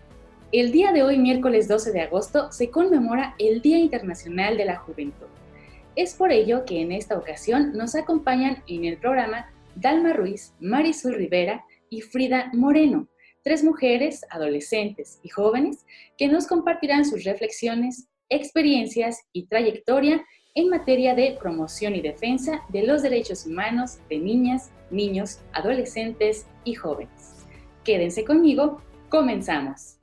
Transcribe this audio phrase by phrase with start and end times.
[0.52, 4.78] El día de hoy, miércoles 12 de agosto, se conmemora el Día Internacional de la
[4.78, 5.28] Juventud.
[5.96, 11.14] Es por ello que en esta ocasión nos acompañan en el programa Dalma Ruiz, Marisol
[11.14, 13.08] Rivera y Frida Moreno,
[13.44, 15.86] tres mujeres, adolescentes y jóvenes
[16.18, 20.24] que nos compartirán sus reflexiones, experiencias y trayectoria
[20.56, 26.76] en materia de promoción y defensa de los derechos humanos de niñas, niños, adolescentes y
[26.76, 27.46] jóvenes.
[27.84, 29.98] Quédense conmigo, comenzamos.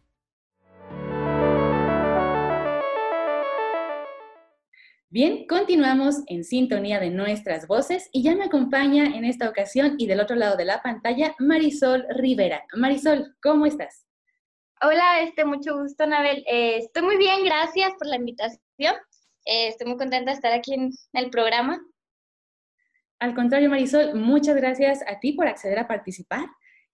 [5.13, 10.07] Bien, continuamos en sintonía de nuestras voces y ya me acompaña en esta ocasión y
[10.07, 12.65] del otro lado de la pantalla Marisol Rivera.
[12.77, 14.07] Marisol, ¿cómo estás?
[14.81, 16.45] Hola, este, mucho gusto, Anabel.
[16.47, 18.95] Eh, estoy muy bien, gracias por la invitación.
[19.47, 21.85] Eh, estoy muy contenta de estar aquí en el programa.
[23.19, 26.45] Al contrario, Marisol, muchas gracias a ti por acceder a participar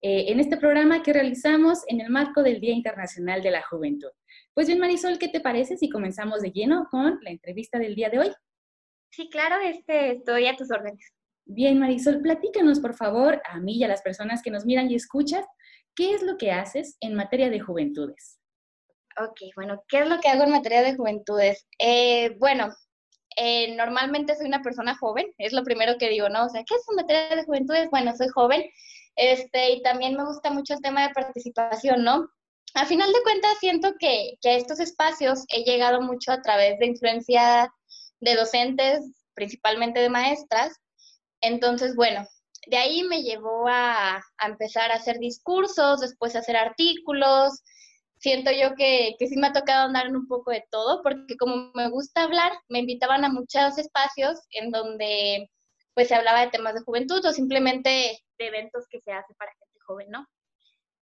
[0.00, 4.08] eh, en este programa que realizamos en el marco del Día Internacional de la Juventud.
[4.56, 8.08] Pues bien, Marisol, ¿qué te parece si comenzamos de lleno con la entrevista del día
[8.08, 8.32] de hoy?
[9.10, 11.12] Sí, claro, este, estoy a tus órdenes.
[11.44, 14.94] Bien, Marisol, platícanos, por favor, a mí y a las personas que nos miran y
[14.94, 15.44] escuchan,
[15.94, 18.40] ¿qué es lo que haces en materia de juventudes?
[19.20, 21.66] Ok, bueno, ¿qué es lo que hago en materia de juventudes?
[21.78, 22.74] Eh, bueno,
[23.36, 26.46] eh, normalmente soy una persona joven, es lo primero que digo, ¿no?
[26.46, 27.90] O sea, ¿qué es en materia de juventudes?
[27.90, 28.64] Bueno, soy joven,
[29.16, 32.30] este, y también me gusta mucho el tema de participación, ¿no?
[32.74, 36.86] A final de cuentas siento que, a estos espacios he llegado mucho a través de
[36.86, 37.72] influencia
[38.20, 39.00] de docentes,
[39.34, 40.74] principalmente de maestras.
[41.40, 42.26] Entonces, bueno,
[42.66, 47.62] de ahí me llevó a, empezar a hacer discursos, después a hacer artículos.
[48.18, 51.36] Siento yo que, que sí me ha tocado andar en un poco de todo, porque
[51.38, 55.50] como me gusta hablar, me invitaban a muchos espacios en donde
[55.94, 59.52] pues se hablaba de temas de juventud o simplemente de eventos que se hace para
[59.52, 60.26] gente joven, ¿no?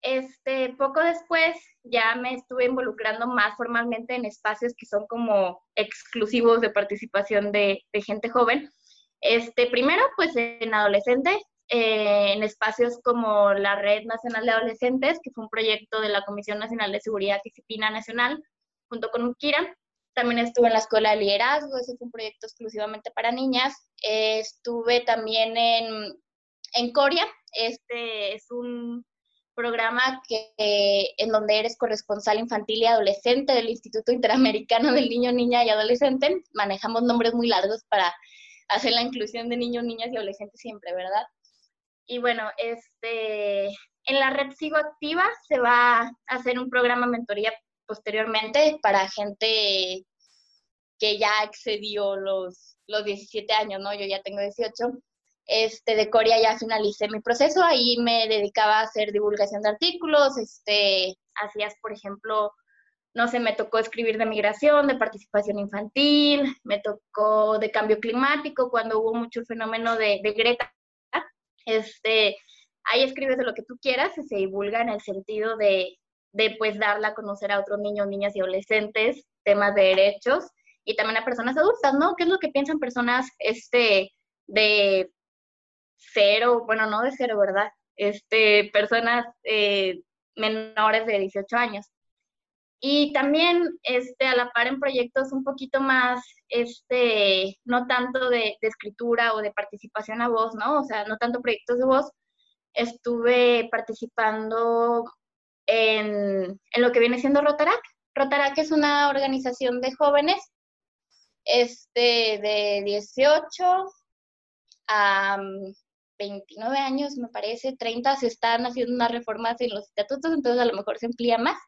[0.02, 6.60] Este, poco después ya me estuve involucrando más formalmente en espacios que son como exclusivos
[6.60, 8.70] de participación de, gente joven.
[9.20, 11.36] Este, primero, pues en adolescentes,
[11.68, 16.24] eh, en espacios como la Red Nacional de Adolescentes, que fue un proyecto de la
[16.24, 18.42] Comisión Nacional de Seguridad y Disciplina Nacional,
[18.88, 19.76] junto con UKIRA.
[20.14, 23.74] También estuve en la Escuela de Liderazgo, ese fue un proyecto exclusivamente para niñas.
[24.02, 26.14] estuve también en,
[26.74, 29.04] en Coria, este es un
[29.60, 35.64] programa que, en donde eres corresponsal infantil y adolescente del Instituto Interamericano del Niño, Niña
[35.64, 36.42] y Adolescente.
[36.54, 38.14] Manejamos nombres muy largos para
[38.68, 41.26] hacer la inclusión de niños, niñas y adolescentes siempre, ¿verdad?
[42.06, 47.52] Y bueno, este, en la red Sigo Activa se va a hacer un programa mentoría
[47.86, 50.06] posteriormente para gente
[50.98, 53.92] que ya excedió los, los 17 años, ¿no?
[53.92, 55.02] Yo ya tengo 18
[55.52, 60.38] este, de Corea ya finalicé mi proceso, ahí me dedicaba a hacer divulgación de artículos,
[60.38, 62.52] este, hacías, por ejemplo,
[63.14, 68.70] no sé, me tocó escribir de migración, de participación infantil, me tocó de cambio climático,
[68.70, 70.72] cuando hubo mucho fenómeno de, de Greta,
[71.66, 72.36] este,
[72.84, 75.98] ahí escribes de lo que tú quieras y se divulga en el sentido de,
[76.32, 80.44] de pues darla a conocer a otros niños, niñas y adolescentes, temas de derechos
[80.84, 82.14] y también a personas adultas, ¿no?
[82.16, 84.12] ¿Qué es lo que piensan personas este,
[84.46, 85.10] de
[86.00, 87.70] cero, bueno, no de cero, ¿verdad?
[88.00, 90.00] este, personas eh,
[90.34, 91.86] menores de 18 años.
[92.80, 98.56] Y también este, a la par en proyectos un poquito más, este, no tanto de,
[98.62, 100.80] escritura o de participación a voz, ¿no?
[100.80, 102.10] O sea, no tanto proyectos de voz.
[102.72, 105.04] Estuve participando
[105.66, 107.82] en, en lo que viene siendo Rotarac.
[108.14, 110.40] Rotarac es una organización de jóvenes
[111.44, 113.84] este, de 18
[114.88, 115.38] a
[116.20, 120.60] 29 mm, años, me parece, 30, se están haciendo unas reformas en los estatutos, entonces
[120.60, 121.58] a lo mejor se amplía más.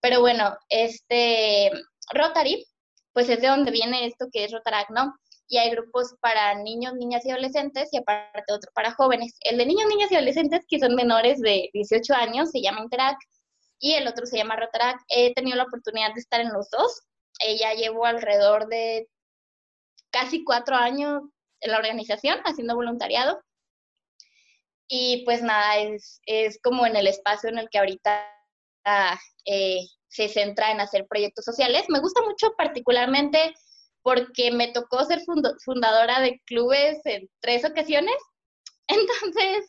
[0.00, 1.70] Pero bueno, este
[2.12, 2.64] Rotary,
[3.12, 5.14] pues es de donde viene esto que es Rotarac, ¿no?
[5.48, 9.34] Y hay grupos para niños, niñas y adolescentes y aparte otro para jóvenes.
[9.42, 13.18] El de niños, niñas y adolescentes, que son menores de 18 años, se llama Interac
[13.78, 15.00] y el otro se llama Rotarac.
[15.08, 17.02] He tenido la oportunidad de estar en los dos.
[17.40, 19.08] Ella llevo alrededor de
[20.10, 21.22] casi cuatro años
[21.60, 23.42] en la organización haciendo voluntariado.
[24.94, 28.26] Y pues nada, es, es como en el espacio en el que ahorita
[29.46, 29.78] eh,
[30.08, 31.84] se centra en hacer proyectos sociales.
[31.88, 33.54] Me gusta mucho particularmente
[34.02, 35.22] porque me tocó ser
[35.64, 38.14] fundadora de clubes en tres ocasiones.
[38.86, 39.64] Entonces,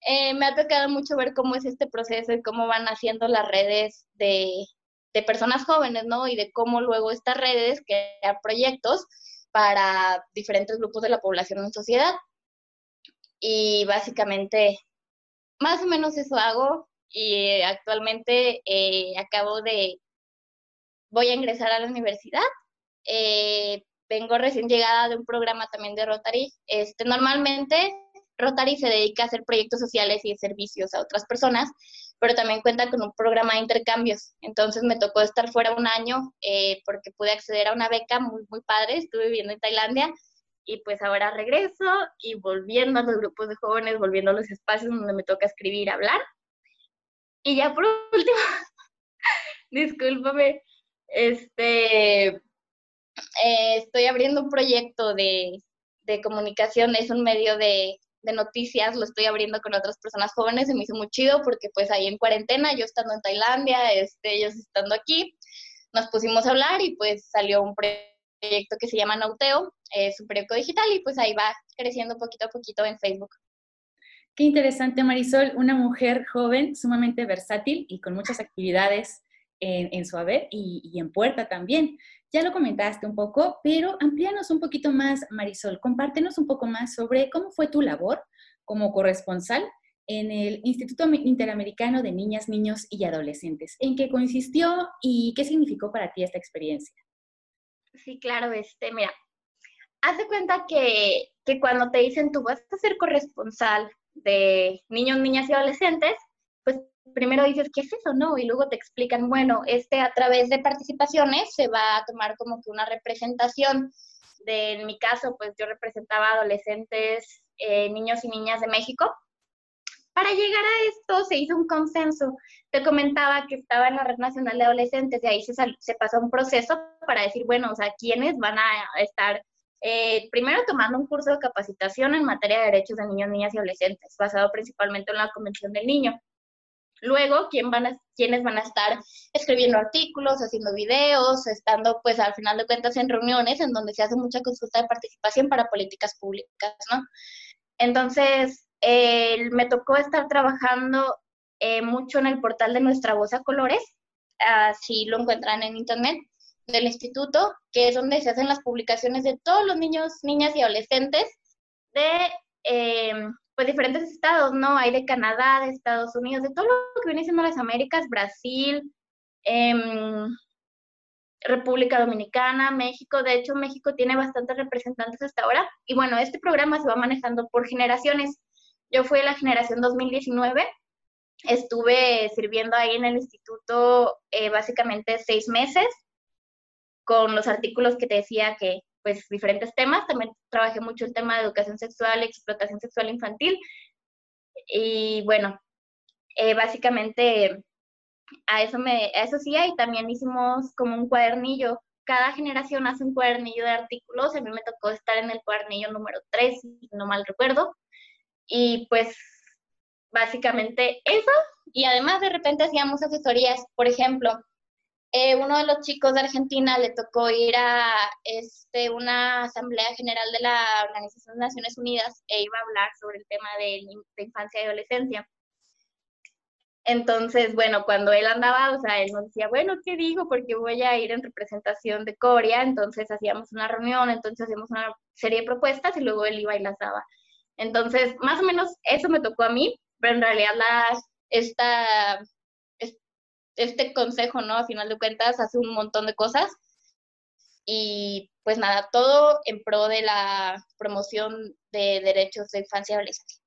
[0.00, 3.46] eh, me ha tocado mucho ver cómo es este proceso y cómo van haciendo las
[3.46, 4.64] redes de,
[5.12, 6.26] de personas jóvenes, ¿no?
[6.26, 9.04] Y de cómo luego estas redes crean proyectos
[9.50, 12.14] para diferentes grupos de la población en sociedad.
[13.40, 14.78] Y básicamente,
[15.60, 20.00] más o menos eso hago y actualmente eh, acabo de,
[21.10, 22.42] voy a ingresar a la universidad.
[23.06, 26.52] Eh, vengo recién llegada de un programa también de Rotary.
[26.66, 27.92] Este, normalmente
[28.38, 31.70] Rotary se dedica a hacer proyectos sociales y servicios a otras personas,
[32.18, 34.34] pero también cuenta con un programa de intercambios.
[34.40, 38.42] Entonces me tocó estar fuera un año eh, porque pude acceder a una beca muy,
[38.48, 38.98] muy padre.
[38.98, 40.12] Estuve viviendo en Tailandia
[40.68, 41.86] y pues ahora regreso
[42.18, 45.88] y volviendo a los grupos de jóvenes, volviendo a los espacios donde me toca escribir,
[45.88, 46.20] hablar.
[47.42, 48.36] Y ya por último,
[49.70, 50.62] discúlpame,
[51.08, 52.42] este, eh,
[53.78, 55.58] estoy abriendo un proyecto de,
[56.02, 60.66] de comunicación, es un medio de, de noticias, lo estoy abriendo con otras personas jóvenes,
[60.66, 64.34] se me hizo muy chido porque pues ahí en cuarentena, yo estando en Tailandia, este,
[64.34, 65.34] ellos estando aquí,
[65.94, 70.26] nos pusimos a hablar y pues salió un proyecto que se llama Nauteo, es un
[70.26, 73.30] periódico digital y pues ahí va creciendo poquito a poquito en Facebook.
[74.34, 79.24] Qué interesante, Marisol, una mujer joven, sumamente versátil y con muchas actividades
[79.60, 81.98] en, su haber y, y, en puerta también.
[82.32, 85.80] Ya lo comentaste un poco, pero amplíanos un poquito más, Marisol.
[85.80, 88.22] Compártenos un poco más sobre cómo fue tu labor
[88.64, 89.64] como corresponsal
[90.06, 93.76] en el Instituto Interamericano de Niñas, Niños y Adolescentes.
[93.78, 96.94] ¿En qué consistió y qué significó para ti esta experiencia?
[98.04, 99.12] Sí, claro, este, mira,
[100.02, 105.18] haz de cuenta que, que cuando te dicen tú vas a ser corresponsal de niños,
[105.18, 106.14] niñas y adolescentes,
[106.64, 106.78] pues
[107.14, 108.12] primero dices, ¿qué es eso?
[108.14, 112.36] No, y luego te explican, bueno, este a través de participaciones se va a tomar
[112.36, 113.92] como que una representación.
[114.44, 119.12] De, en mi caso, pues yo representaba adolescentes, eh, niños y niñas de México.
[120.18, 122.36] Para llegar a esto se hizo un consenso.
[122.72, 126.18] Te comentaba que estaba en la Red Nacional de Adolescentes y ahí se, se pasó
[126.18, 126.76] un proceso
[127.06, 128.64] para decir, bueno, o sea, quiénes van a
[128.96, 129.40] estar
[129.80, 133.58] eh, primero tomando un curso de capacitación en materia de derechos de niños, niñas y
[133.58, 136.20] adolescentes, basado principalmente en la Convención del Niño.
[137.00, 138.98] Luego, ¿quién van a, quiénes van a estar
[139.32, 144.02] escribiendo artículos, haciendo videos, estando pues al final de cuentas en reuniones en donde se
[144.02, 147.04] hace mucha consulta de participación para políticas públicas, ¿no?
[147.78, 151.16] Entonces, me tocó estar trabajando
[151.60, 153.82] eh, mucho en el portal de Nuestra Voz a Colores,
[154.38, 156.18] así lo encuentran en internet,
[156.68, 160.60] del instituto, que es donde se hacen las publicaciones de todos los niños, niñas y
[160.60, 161.24] adolescentes
[161.94, 162.30] de
[162.64, 164.76] eh, pues diferentes estados, ¿no?
[164.76, 168.92] Hay de Canadá, de Estados Unidos, de todo lo que viene siendo las Américas, Brasil,
[169.44, 170.28] em,
[171.40, 173.22] República Dominicana, México.
[173.22, 175.68] De hecho, México tiene bastantes representantes hasta ahora.
[175.86, 178.38] Y bueno, este programa se va manejando por generaciones.
[178.90, 180.66] Yo fui de la generación 2019.
[181.44, 185.86] Estuve sirviendo ahí en el instituto eh, básicamente seis meses
[187.04, 190.06] con los artículos que te decía que, pues, diferentes temas.
[190.06, 193.58] También trabajé mucho el tema de educación sexual, explotación sexual infantil.
[194.66, 195.58] Y bueno,
[196.36, 197.62] eh, básicamente
[198.46, 201.80] a eso, me, a eso sí, y también hicimos como un cuadernillo.
[202.04, 204.34] Cada generación hace un cuadernillo de artículos.
[204.34, 207.74] A mí me tocó estar en el cuadernillo número 3, si no mal recuerdo.
[208.48, 209.16] Y pues
[210.10, 211.30] básicamente eso.
[211.72, 214.32] Y además de repente hacíamos asesorías, por ejemplo,
[215.12, 217.92] eh, uno de los chicos de Argentina le tocó ir a
[218.24, 223.18] este, una asamblea general de la Organización de Naciones Unidas e iba a hablar sobre
[223.18, 223.80] el tema de,
[224.16, 225.26] de infancia y adolescencia.
[226.84, 230.26] Entonces, bueno, cuando él andaba, o sea, él nos decía, bueno, ¿qué digo?
[230.28, 234.94] Porque voy a ir en representación de Corea, entonces hacíamos una reunión, entonces hacíamos una
[235.14, 237.04] serie de propuestas y luego él iba y las daba.
[237.58, 240.54] Entonces, más o menos eso me tocó a mí, pero en realidad
[241.30, 242.18] esta
[243.58, 244.54] este consejo, ¿no?
[244.54, 246.50] A final de cuentas, hace un montón de cosas.
[247.66, 253.42] Y pues nada, todo en pro de la promoción de derechos de infancia y adolescencia.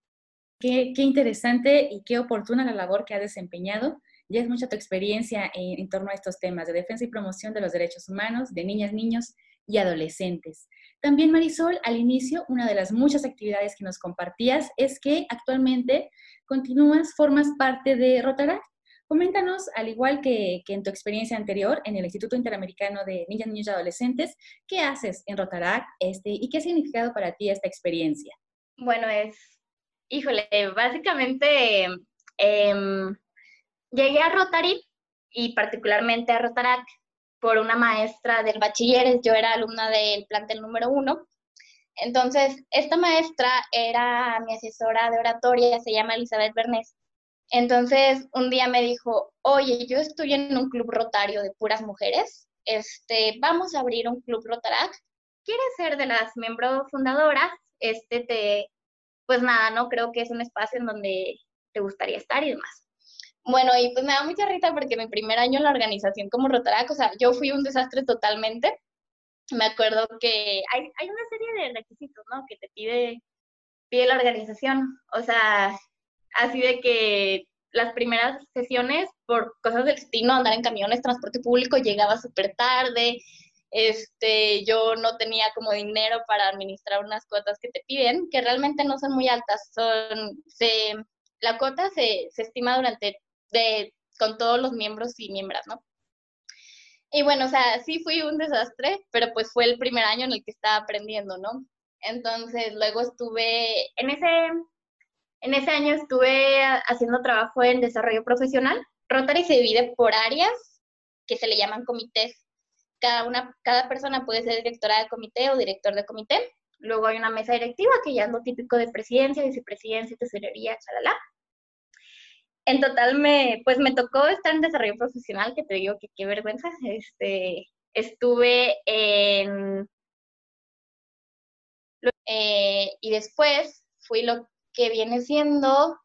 [0.59, 3.99] Qué, interesante y qué oportuna la labor que ha desempeñado.
[4.29, 7.53] Ya es mucha tu experiencia en, en, torno a estos temas de defensa y promoción
[7.53, 9.33] de los derechos humanos de niñas, niños
[9.65, 10.67] y adolescentes.
[11.01, 16.11] También, Marisol, al inicio, una de las muchas actividades que nos compartías es que actualmente
[16.45, 18.63] continúas, formas parte de Rotaract.
[19.07, 23.67] Coméntanos, al igual que, en tu experiencia anterior en el Instituto Interamericano de Niñas, Niños
[23.67, 28.33] y Adolescentes, ¿qué haces en Rotaract este, y qué ha significado para ti esta experiencia?
[28.77, 29.35] Bueno, es,
[30.07, 31.87] híjole, básicamente
[32.37, 33.15] em,
[33.91, 34.81] llegué a Rotary
[35.31, 36.87] y particularmente a Rotaract
[37.41, 41.27] por una maestra del bachiller, yo era alumna del plantel número uno.
[41.95, 46.95] Entonces, esta maestra era mi asesora de oratoria, se llama Elizabeth Bernés.
[47.49, 52.47] Entonces, un día me dijo, oye, yo estoy en un club rotario de puras mujeres,
[52.65, 54.95] este, vamos a abrir un club Rotaract.
[55.43, 57.51] ¿Quieres ser de las miembros fundadoras?
[57.79, 58.67] Este, te,
[59.25, 59.89] pues nada, ¿no?
[59.89, 61.37] Creo que es un espacio en donde
[61.73, 62.87] te gustaría estar y demás.
[63.43, 66.47] Bueno, y pues me da mucha risa porque mi primer año en la organización como
[66.47, 68.79] Rotaract, o sea, yo fui un desastre totalmente.
[69.51, 72.43] Me acuerdo que hay, hay una serie de requisitos, ¿no?
[72.47, 73.21] Que te pide,
[73.89, 74.99] pide la organización.
[75.13, 75.77] O sea,
[76.35, 81.77] así de que las primeras sesiones, por cosas del destino, andar en camiones, transporte público,
[81.77, 83.17] llegaba súper tarde,
[83.71, 88.83] este, yo no tenía como dinero para administrar unas cuotas que te piden, que realmente
[88.83, 90.93] no son muy altas, son, se,
[91.39, 93.17] la cuota se, se estima durante,
[93.51, 95.83] de, con todos los miembros y miembros, ¿no?
[97.11, 100.31] Y bueno, o sea, sí fui un desastre, pero pues fue el primer año en
[100.33, 101.65] el que estaba aprendiendo, ¿no?
[102.01, 104.27] Entonces, luego estuve, en ese,
[105.41, 108.81] en ese año estuve haciendo trabajo en desarrollo profesional.
[109.09, 110.81] Rotary se divide por áreas
[111.27, 112.45] que se le llaman comités.
[112.99, 116.55] Cada, una, cada persona puede ser directora de comité o director de comité.
[116.79, 121.15] Luego hay una mesa directiva, que ya es típico de presidencia, vicepresidencia, tesorería, chalala.
[122.65, 126.25] En total, me, pues me tocó estar en desarrollo profesional, que te digo que qué
[126.25, 126.69] vergüenza.
[126.83, 129.89] Este, estuve en...
[132.25, 135.99] Eh, y después fui lo que viene siendo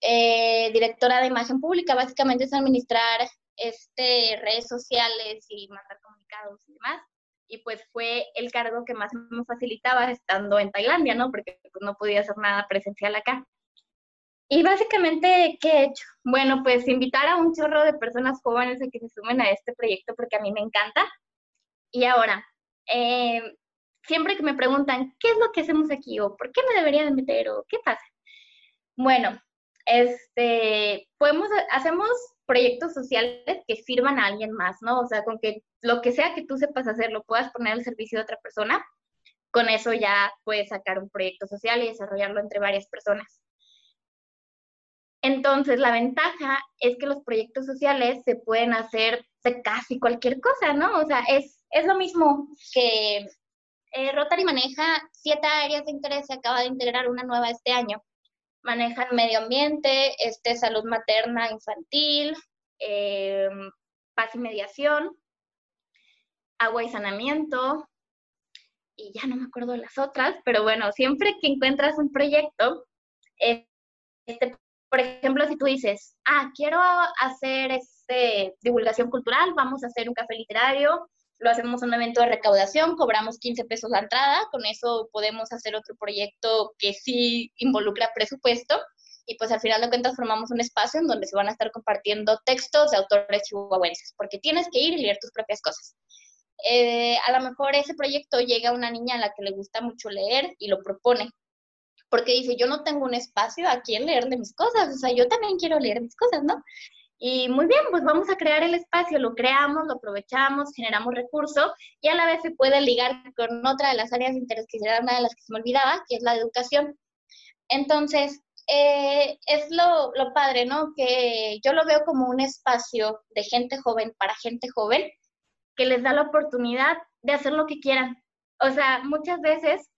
[0.00, 3.20] eh, directora de imagen pública, básicamente es administrar
[3.56, 7.02] este, redes sociales y mandar comunicados y demás.
[7.48, 11.30] Y pues fue el cargo que más me facilitaba estando en Tailandia, ¿no?
[11.30, 13.44] Porque pues, no podía hacer nada presencial acá.
[14.52, 16.04] Y básicamente, ¿qué he hecho?
[16.24, 19.72] Bueno, pues invitar a un chorro de personas jóvenes a que se sumen a este
[19.74, 21.08] proyecto porque a mí me encanta.
[21.92, 22.44] Y ahora,
[22.92, 23.42] eh,
[24.02, 26.18] siempre que me preguntan, ¿qué es lo que hacemos aquí?
[26.18, 27.48] ¿O por qué me debería de meter?
[27.50, 28.02] ¿O qué pasa?
[28.96, 29.40] Bueno,
[29.86, 32.08] este, podemos, hacemos
[32.44, 34.98] proyectos sociales que sirvan a alguien más, ¿no?
[35.00, 37.84] O sea, con que lo que sea que tú sepas hacer, lo puedas poner al
[37.84, 38.84] servicio de otra persona,
[39.52, 43.40] con eso ya puedes sacar un proyecto social y desarrollarlo entre varias personas.
[45.22, 50.72] Entonces, la ventaja es que los proyectos sociales se pueden hacer de casi cualquier cosa,
[50.72, 50.98] ¿no?
[50.98, 53.26] O sea, es, es lo mismo que
[53.92, 58.02] eh, Rotary maneja siete áreas de interés, se acaba de integrar una nueva este año.
[58.62, 62.36] Manejan medio ambiente, este, salud materna infantil,
[62.78, 63.70] em,
[64.14, 65.16] paz y mediación,
[66.58, 67.88] agua y saneamiento,
[68.96, 72.86] y ya no me acuerdo las otras, pero bueno, siempre que encuentras un proyecto,
[73.38, 74.56] este,
[74.90, 76.80] por ejemplo, si tú dices, ah, quiero
[77.20, 82.28] hacer este, divulgación cultural, vamos a hacer un café literario, lo hacemos un evento de
[82.28, 88.10] recaudación, cobramos 15 pesos la entrada, con eso podemos hacer otro proyecto que sí involucra
[88.14, 88.78] presupuesto
[89.26, 91.70] y pues al final de cuentas formamos un espacio en donde se van a estar
[91.70, 95.94] compartiendo textos de autores chihuahuenses, porque tienes que ir y leer tus propias cosas.
[96.68, 99.80] Eh, a lo mejor ese proyecto llega a una niña a la que le gusta
[99.80, 101.30] mucho leer y lo propone,
[102.10, 105.28] porque dice, yo no tengo un espacio a quien leerle mis cosas, o sea, yo
[105.28, 106.62] también quiero leer mis cosas, ¿no?
[107.22, 111.70] Y muy bien, pues vamos a crear el espacio, lo creamos, lo aprovechamos, generamos recursos
[112.00, 114.78] y a la vez se puede ligar con otra de las áreas de interés que
[114.82, 116.98] era una de las que se me olvidaba, que es la de educación.
[117.68, 120.94] Entonces, eh, es lo, lo padre, ¿no?
[120.96, 125.10] Que yo lo veo como un espacio de gente joven para gente joven
[125.76, 128.16] que les da la oportunidad de hacer lo que quieran.
[128.60, 129.90] O sea, muchas veces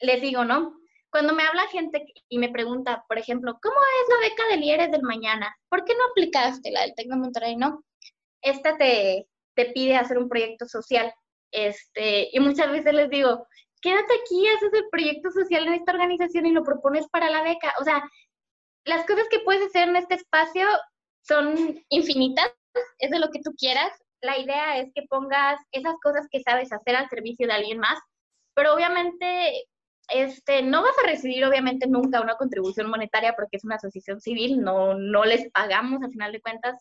[0.00, 0.78] les digo, ¿no?
[1.10, 4.90] Cuando me habla gente y me pregunta, por ejemplo, ¿cómo es la beca de Lieres
[4.90, 5.56] del mañana?
[5.68, 7.56] ¿Por qué no aplicaste la del Tecno Monterrey?
[7.56, 7.82] No.
[8.42, 11.12] Esta te, te pide hacer un proyecto social.
[11.50, 13.46] Este, y muchas veces les digo,
[13.80, 17.74] quédate aquí, haces el proyecto social en esta organización y lo propones para la beca.
[17.80, 18.02] O sea,
[18.84, 20.66] las cosas que puedes hacer en este espacio
[21.22, 22.52] son infinitas,
[22.98, 23.92] es de lo que tú quieras.
[24.20, 27.98] La idea es que pongas esas cosas que sabes hacer al servicio de alguien más,
[28.54, 29.66] pero obviamente
[30.08, 34.60] este, no vas a recibir obviamente nunca una contribución monetaria porque es una asociación civil,
[34.60, 36.76] no, no les pagamos al final de cuentas.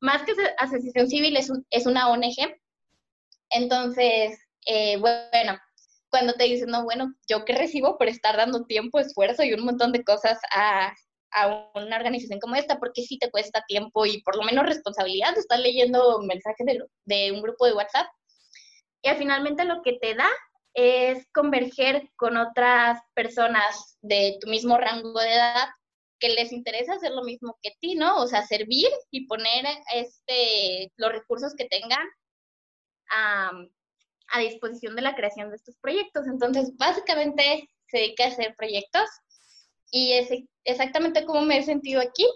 [0.00, 2.56] Más que asociación civil es, es una ONG.
[3.50, 5.58] Entonces, eh, bueno,
[6.10, 9.64] cuando te dicen, no, bueno, yo que recibo por estar dando tiempo, esfuerzo y un
[9.64, 10.92] montón de cosas a,
[11.32, 15.36] a una organización como esta, porque sí te cuesta tiempo y por lo menos responsabilidad
[15.36, 18.06] estar leyendo mensajes de, de un grupo de WhatsApp.
[19.02, 20.28] Y finalmente lo que te da
[20.74, 25.68] es converger con otras personas de tu mismo rango de edad
[26.18, 28.16] que les interesa hacer lo mismo que ti, ¿no?
[28.16, 29.64] O sea, servir y poner
[29.94, 32.06] este, los recursos que tengan
[33.10, 33.50] a,
[34.28, 36.26] a disposición de la creación de estos proyectos.
[36.26, 39.08] Entonces, básicamente se dedica a hacer proyectos
[39.90, 40.28] y es
[40.64, 42.26] exactamente como me he sentido aquí.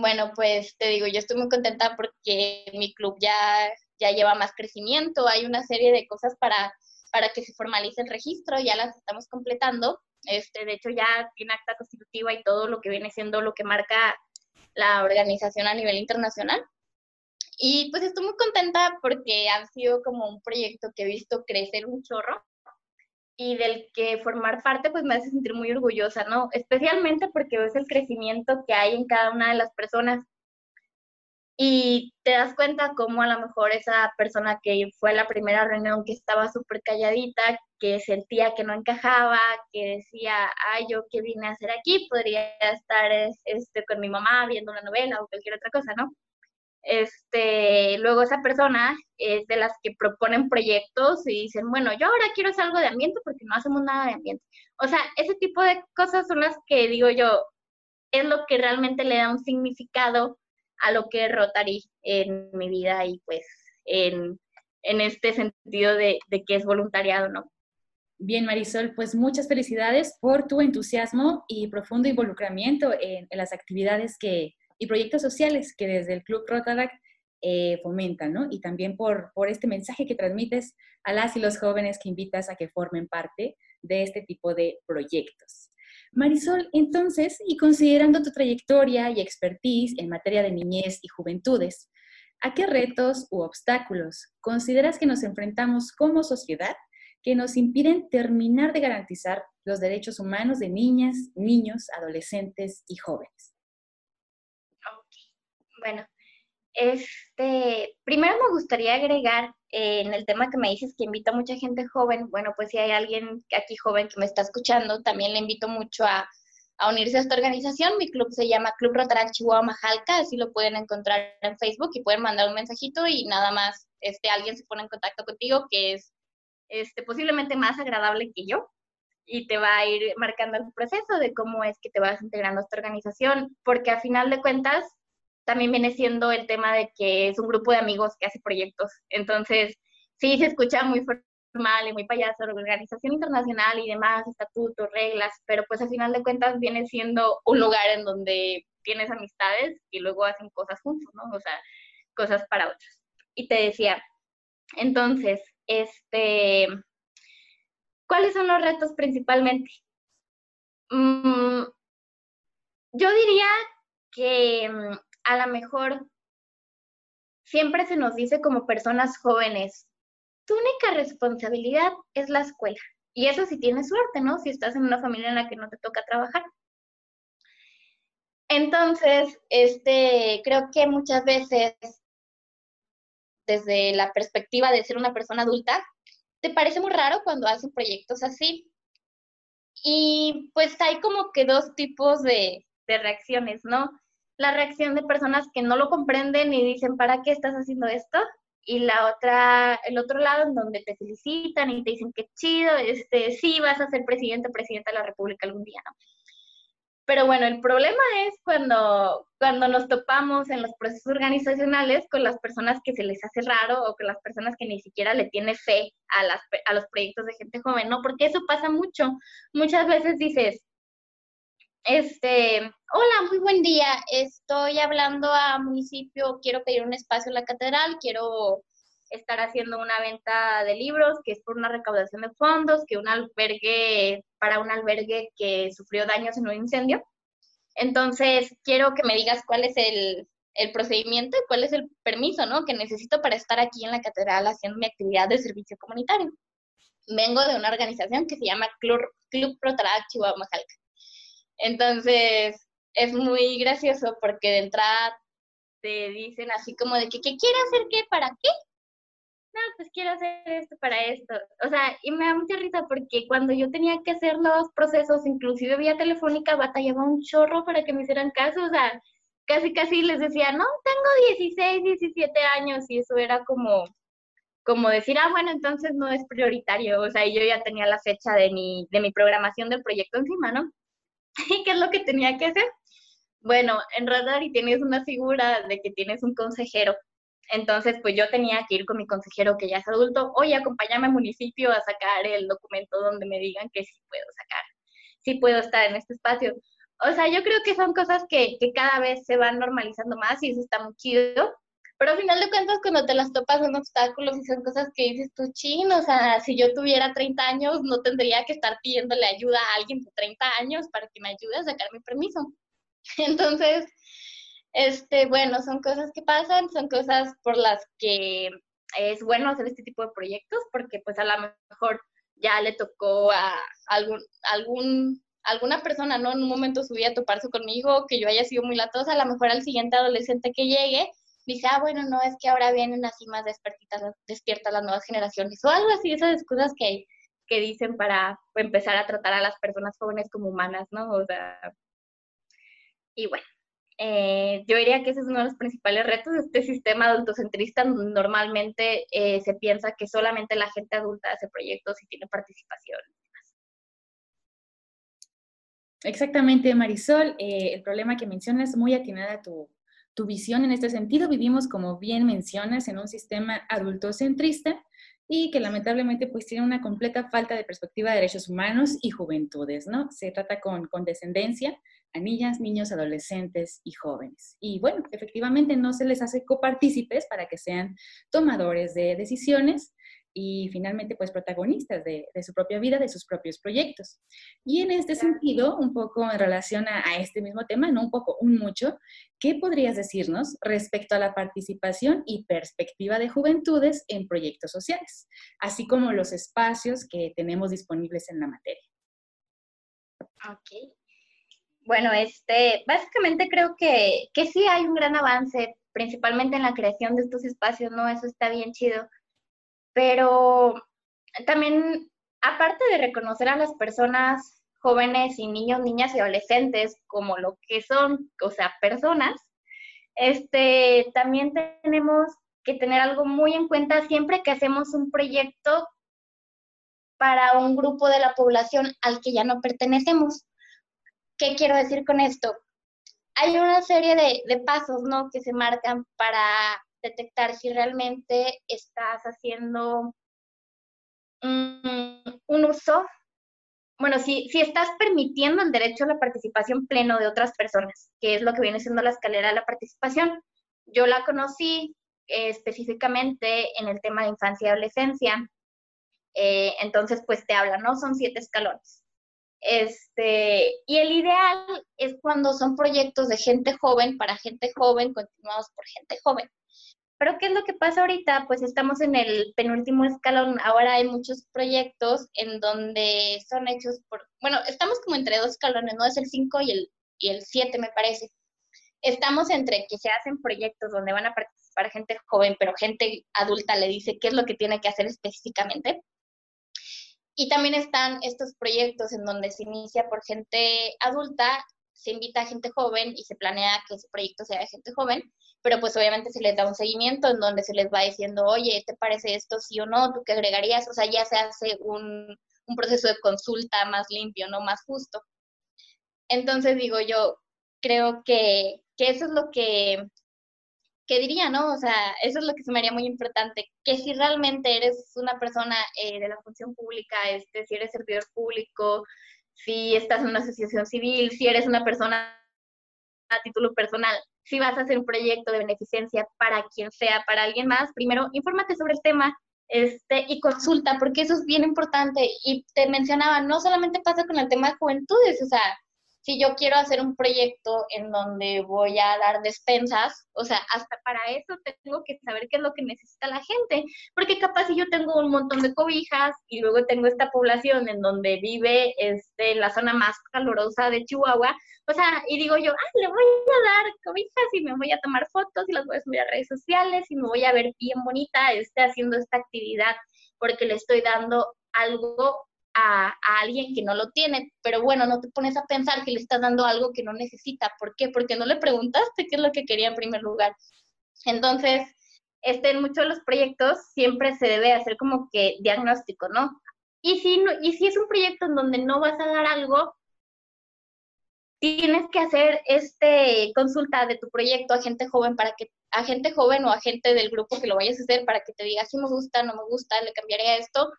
[0.00, 4.52] Bueno, pues te digo, yo estoy muy contenta porque mi club ya, ya lleva más
[4.56, 6.72] crecimiento, hay una serie de cosas para
[7.14, 10.00] para que se formalice el registro, ya las estamos completando.
[10.24, 13.62] Este, de hecho, ya tiene acta constitutiva y todo lo que viene siendo lo que
[13.62, 14.16] marca
[14.74, 16.60] la organización a nivel internacional.
[17.56, 21.86] Y pues estoy muy contenta porque ha sido como un proyecto que he visto crecer
[21.86, 22.42] un chorro
[23.36, 26.48] y del que formar parte pues me hace sentir muy orgullosa, ¿no?
[26.50, 30.24] Especialmente porque ves el crecimiento que hay en cada una de las personas
[31.56, 35.64] y te das cuenta cómo a lo mejor esa persona que fue a la primera
[35.66, 39.38] reunión que estaba súper calladita, que sentía que no encajaba,
[39.72, 43.10] que decía, ay, yo qué vine a hacer aquí, podría estar
[43.44, 46.12] este, con mi mamá viendo una novela o cualquier otra cosa, ¿no?
[46.82, 52.26] Este, luego esa persona es de las que proponen proyectos y dicen, bueno, yo ahora
[52.34, 54.44] quiero hacer algo de ambiente porque no hacemos nada de ambiente.
[54.82, 57.42] O sea, ese tipo de cosas son las que digo yo,
[58.12, 60.38] es lo que realmente le da un significado
[60.80, 63.46] a lo que es Rotary en mi vida y pues
[63.84, 64.38] en,
[64.82, 67.50] este sentido de, que es voluntariado, ¿no?
[68.18, 74.54] Bien, Marisol, pues muchas felicidades por tu entusiasmo y profundo involucramiento en, las actividades que,
[74.78, 76.92] y proyectos sociales que desde el Club Rotarac
[77.42, 78.46] eh, fomentan, ¿no?
[78.50, 82.48] Y también por, por este mensaje que transmites a las y los jóvenes que invitas
[82.48, 85.63] a que formen parte de este tipo de proyectos.
[86.14, 91.90] Marisol, entonces, y considerando tu trayectoria y expertise en materia de niñez y juventudes,
[92.40, 96.76] ¿a qué retos u obstáculos consideras que nos enfrentamos como sociedad
[97.22, 103.54] que nos impiden terminar de garantizar los derechos humanos de niñas, niños, adolescentes y jóvenes?
[105.80, 106.06] Bueno,
[106.74, 111.34] este, primero me gustaría agregar eh, en el tema que me dices que invita a
[111.34, 112.30] mucha gente joven.
[112.30, 116.04] Bueno, pues si hay alguien aquí joven que me está escuchando, también le invito mucho
[116.04, 116.28] a,
[116.90, 117.96] unirse a esta organización.
[117.98, 122.02] Mi club se llama Club Rotaract Chihuahua Majalca, así lo pueden encontrar en Facebook y
[122.02, 125.94] pueden mandar un mensajito y nada más este, alguien se pone en contacto contigo que
[125.94, 126.12] es
[126.68, 128.68] este, posiblemente más agradable que yo
[129.26, 132.60] y te va a ir marcando el proceso de cómo es que te vas integrando
[132.60, 134.84] a esta organización, porque a final de cuentas
[135.44, 138.90] también viene siendo el tema de que es un grupo de amigos que hace proyectos.
[139.10, 139.76] Entonces,
[140.16, 145.64] sí se escucha muy formal y muy payaso, organización internacional y demás, estatutos, reglas, pero
[145.68, 150.24] pues al final de cuentas viene siendo un lugar en donde tienes amistades y luego
[150.24, 151.22] hacen cosas juntos, ¿no?
[151.34, 151.60] O sea,
[152.14, 153.00] cosas para otros.
[153.34, 154.02] Y te decía,
[154.76, 156.68] entonces, este,
[158.06, 159.70] ¿cuáles son los retos principalmente?
[160.90, 161.64] Mm,
[162.92, 163.46] yo diría
[164.12, 166.06] que mm, a lo mejor
[167.44, 169.86] siempre se nos dice como personas jóvenes,
[170.46, 172.80] tu única responsabilidad es la escuela.
[173.14, 174.38] Y eso si tienes suerte, ¿no?
[174.38, 176.44] Si estás en una familia en la que no te toca trabajar.
[178.48, 181.74] Entonces, este, creo que muchas veces,
[183.46, 185.84] desde la perspectiva de ser una persona adulta,
[186.40, 188.70] te parece muy raro cuando hacen proyectos así.
[189.82, 193.90] Y pues hay como que dos tipos de, de reacciones, ¿no?
[194.36, 198.18] La reacción de personas que no lo comprenden y dicen, ¿para qué estás haciendo esto?
[198.66, 202.76] Y la otra, el otro lado en donde te felicitan y te dicen qué chido,
[202.76, 205.92] este, sí vas a ser presidente o presidenta de la República algún día, ¿no?
[207.06, 212.38] Pero bueno, el problema es cuando, cuando nos topamos en los procesos organizacionales con las
[212.38, 215.54] personas que se les hace raro o con las personas que ni siquiera le tiene
[215.54, 218.00] fe a, las, a los proyectos de gente joven, ¿no?
[218.00, 219.18] Porque eso pasa mucho.
[219.52, 220.64] Muchas veces dices,
[221.84, 223.86] este, hola, muy buen día.
[224.10, 228.62] Estoy hablando a municipio, quiero pedir un espacio en la catedral, quiero
[229.10, 233.06] estar haciendo una venta de libros que es por una recaudación de fondos, que un
[233.06, 237.04] albergue, para un albergue que sufrió daños en un incendio.
[237.74, 240.28] Entonces, quiero que me digas cuál es el,
[240.72, 242.64] procedimiento y cuál es el permiso, ¿no?
[242.64, 246.32] Que necesito para estar aquí en la catedral haciendo mi actividad de servicio comunitario.
[247.08, 249.58] Vengo de una organización que se llama Club, Club
[250.08, 250.74] Chihuahua Majalca.
[251.58, 255.18] Entonces, es muy gracioso porque de entrada
[255.82, 258.04] te dicen así como de que, ¿qué quiere hacer qué?
[258.10, 258.50] ¿Para qué?
[259.54, 261.34] no, pues quiero hacer esto para esto.
[261.64, 265.24] O sea, y me da mucha risa porque cuando yo tenía que hacer los procesos,
[265.26, 268.64] inclusive vía telefónica, batallaba un chorro para que me hicieran caso.
[268.64, 269.00] O sea,
[269.46, 273.84] casi, casi les decía, no, tengo 16, 17 años y eso era como,
[274.64, 277.00] como decir, ah, bueno, entonces no es prioritario.
[277.00, 280.18] O sea, y yo ya tenía la fecha de mi, de mi programación del proyecto
[280.18, 280.70] encima, ¿no?
[281.48, 282.64] ¿Y qué es lo que tenía que hacer?
[283.40, 286.94] Bueno, en Radar y tienes una figura de que tienes un consejero
[287.50, 291.06] entonces, pues yo tenía que ir con mi consejero que ya es adulto, oye, acompáñame
[291.06, 294.64] al municipio a sacar el documento donde me digan que sí puedo sacar,
[295.22, 296.54] sí puedo estar en este espacio.
[297.00, 300.42] O sea, yo creo que son cosas que, que cada vez se van normalizando más
[300.42, 301.54] y eso está muy chido.
[301.98, 305.04] Pero al final de cuentas, cuando te las topas son obstáculos y son cosas que
[305.04, 309.24] dices tú, chin, o sea, si yo tuviera 30 años, no tendría que estar pidiéndole
[309.26, 312.52] ayuda a alguien de 30 años para que me ayude a sacar mi permiso.
[313.18, 313.86] Entonces,
[314.72, 318.50] este, bueno, son cosas que pasan, son cosas por las que
[318.98, 321.34] es bueno hacer este tipo de proyectos porque pues a lo
[321.70, 322.00] mejor
[322.36, 323.54] ya le tocó a
[323.86, 324.20] algún,
[324.52, 326.32] algún, alguna persona, ¿no?
[326.32, 329.30] En un momento subía a toparse conmigo, que yo haya sido muy latosa, a lo
[329.30, 331.08] mejor al siguiente adolescente que llegue,
[331.46, 335.64] dice, ah, bueno, no, es que ahora vienen así más despiertas, despiertas las nuevas generaciones,
[335.64, 337.04] o algo así, esas cosas que,
[337.46, 341.10] que dicen para empezar a tratar a las personas jóvenes como humanas, ¿no?
[341.10, 341.58] O sea,
[343.14, 343.44] y bueno,
[343.98, 347.84] eh, yo diría que ese es uno de los principales retos de este sistema adultocentrista.
[347.84, 352.98] Normalmente eh, se piensa que solamente la gente adulta hace proyectos y tiene participación.
[356.02, 357.34] Exactamente, Marisol.
[357.38, 359.70] Eh, el problema que mencionas muy atinada a tu,
[360.14, 361.28] tu visión en este sentido.
[361.28, 364.82] Vivimos, como bien mencionas, en un sistema adultocentrista
[365.28, 369.86] y que lamentablemente pues tiene una completa falta de perspectiva de derechos humanos y juventudes,
[369.86, 370.08] ¿no?
[370.10, 371.78] Se trata con condescendencia
[372.12, 374.56] a niñas, niños, adolescentes y jóvenes.
[374.60, 377.96] Y bueno, efectivamente no se les hace copartícipes para que sean
[378.30, 379.94] tomadores de decisiones
[380.34, 384.20] y finalmente pues protagonistas de, su propia vida, de sus propios proyectos.
[384.64, 388.10] Y en este sentido, un poco en relación a, a, este mismo tema, no un
[388.10, 388.98] poco, un mucho,
[389.38, 395.28] ¿qué podrías decirnos respecto a la participación y perspectiva de juventudes en proyectos sociales,
[395.60, 398.82] así como los espacios que tenemos disponibles en la materia?
[400.50, 400.94] Ok,
[401.86, 407.14] bueno, este, básicamente creo que, que sí hay un gran avance, principalmente en la creación
[407.14, 408.08] de estos espacios, ¿no?
[408.08, 409.06] Eso está bien chido.
[409.94, 410.74] Pero
[411.46, 412.10] también,
[412.42, 417.80] aparte de reconocer a las personas jóvenes y niños, niñas y adolescentes como lo que
[417.80, 419.40] son, o sea, personas,
[420.14, 422.28] este, también tenemos
[422.62, 425.88] que tener algo muy en cuenta siempre que hacemos un proyecto
[427.18, 430.44] para un grupo de la población al que ya no pertenecemos.
[431.38, 432.54] ¿Qué quiero decir con esto?
[433.36, 435.28] Hay una serie de, pasos, ¿no?
[435.32, 440.14] Que se marcan para detectar si realmente estás haciendo
[441.42, 443.06] un, uso,
[443.98, 448.34] bueno, si, si estás permitiendo el derecho a la participación pleno de otras personas, que
[448.34, 450.42] es lo que viene siendo la escalera de la participación.
[450.86, 451.94] Yo la conocí
[452.26, 455.48] eh, específicamente en el tema de infancia y adolescencia.
[456.34, 457.94] Eh, entonces, pues te habla, ¿no?
[457.96, 459.04] Son siete escalones.
[459.60, 465.68] Este, y el ideal es cuando son proyectos de gente joven para gente joven, continuados
[465.74, 466.50] por gente joven.
[467.24, 468.44] Pero ¿qué es lo que pasa ahorita?
[468.46, 470.60] Pues estamos en el penúltimo escalón.
[470.62, 475.94] Ahora hay muchos proyectos en donde son hechos por, bueno, estamos como entre dos escalones,
[475.94, 476.04] ¿no?
[476.04, 478.30] Es el 5 y el, y el 7, me parece.
[479.00, 483.74] Estamos entre que se hacen proyectos donde van a participar gente joven, pero gente adulta
[483.74, 486.02] le dice qué es lo que tiene que hacer específicamente.
[487.36, 491.64] Y también están estos proyectos en donde se inicia por gente adulta,
[492.04, 495.22] se invita a gente joven y se planea que ese proyecto sea de gente joven,
[495.62, 498.84] pero pues obviamente se les da un seguimiento en donde se les va diciendo, oye,
[498.86, 500.12] ¿te parece esto sí o no?
[500.12, 500.86] ¿Tú qué agregarías?
[500.88, 502.36] O sea, ya se hace un,
[502.66, 504.60] un proceso de consulta más limpio, ¿no?
[504.60, 505.22] Más justo.
[506.28, 507.38] Entonces digo yo,
[507.80, 510.06] creo que, que eso es lo que,
[511.06, 511.72] que diría, ¿no?
[511.72, 515.10] O sea, eso es lo que se me haría muy importante, que si realmente eres
[515.16, 519.04] una persona eh, de la función pública, este, si eres servidor público,
[519.54, 522.36] si estás en una asociación civil, si eres una persona
[523.30, 527.44] a título personal, si vas a hacer un proyecto de beneficencia para quien sea, para
[527.44, 529.36] alguien más, primero infórmate sobre el tema
[529.68, 532.28] este, y consulta, porque eso es bien importante.
[532.44, 535.60] Y te mencionaba, no solamente pasa con el tema de juventudes, o sea,
[536.24, 540.98] si yo quiero hacer un proyecto en donde voy a dar despensas, o sea, hasta
[541.04, 543.84] para eso tengo que saber qué es lo que necesita la gente,
[544.14, 548.00] porque capaz si yo tengo un montón de cobijas y luego tengo esta población en
[548.00, 551.54] donde vive este, la zona más calurosa de Chihuahua,
[551.86, 555.00] o sea, y digo yo, ah, le voy a dar cobijas y me voy a
[555.00, 557.74] tomar fotos y las voy a subir a redes sociales y me voy a ver
[557.78, 559.94] bien bonita este, haciendo esta actividad
[560.38, 565.28] porque le estoy dando algo a, alguien que no lo tiene, pero bueno, no te
[565.28, 567.72] pones a pensar que le estás dando algo que no necesita.
[567.78, 568.08] ¿Por qué?
[568.08, 570.54] Porque no le preguntaste qué es lo que quería en primer lugar.
[571.24, 571.88] Entonces,
[572.42, 576.60] este, en muchos de los proyectos siempre se debe hacer como que diagnóstico, ¿no?
[577.00, 579.94] Y si, no, y si es un proyecto en donde no vas a dar algo,
[581.58, 586.32] tienes que hacer este consulta de tu proyecto a gente joven para que a gente
[586.32, 588.84] joven o a gente del grupo que lo vayas a hacer para que te diga
[588.84, 590.92] si me gusta, no me gusta, le cambiaría esto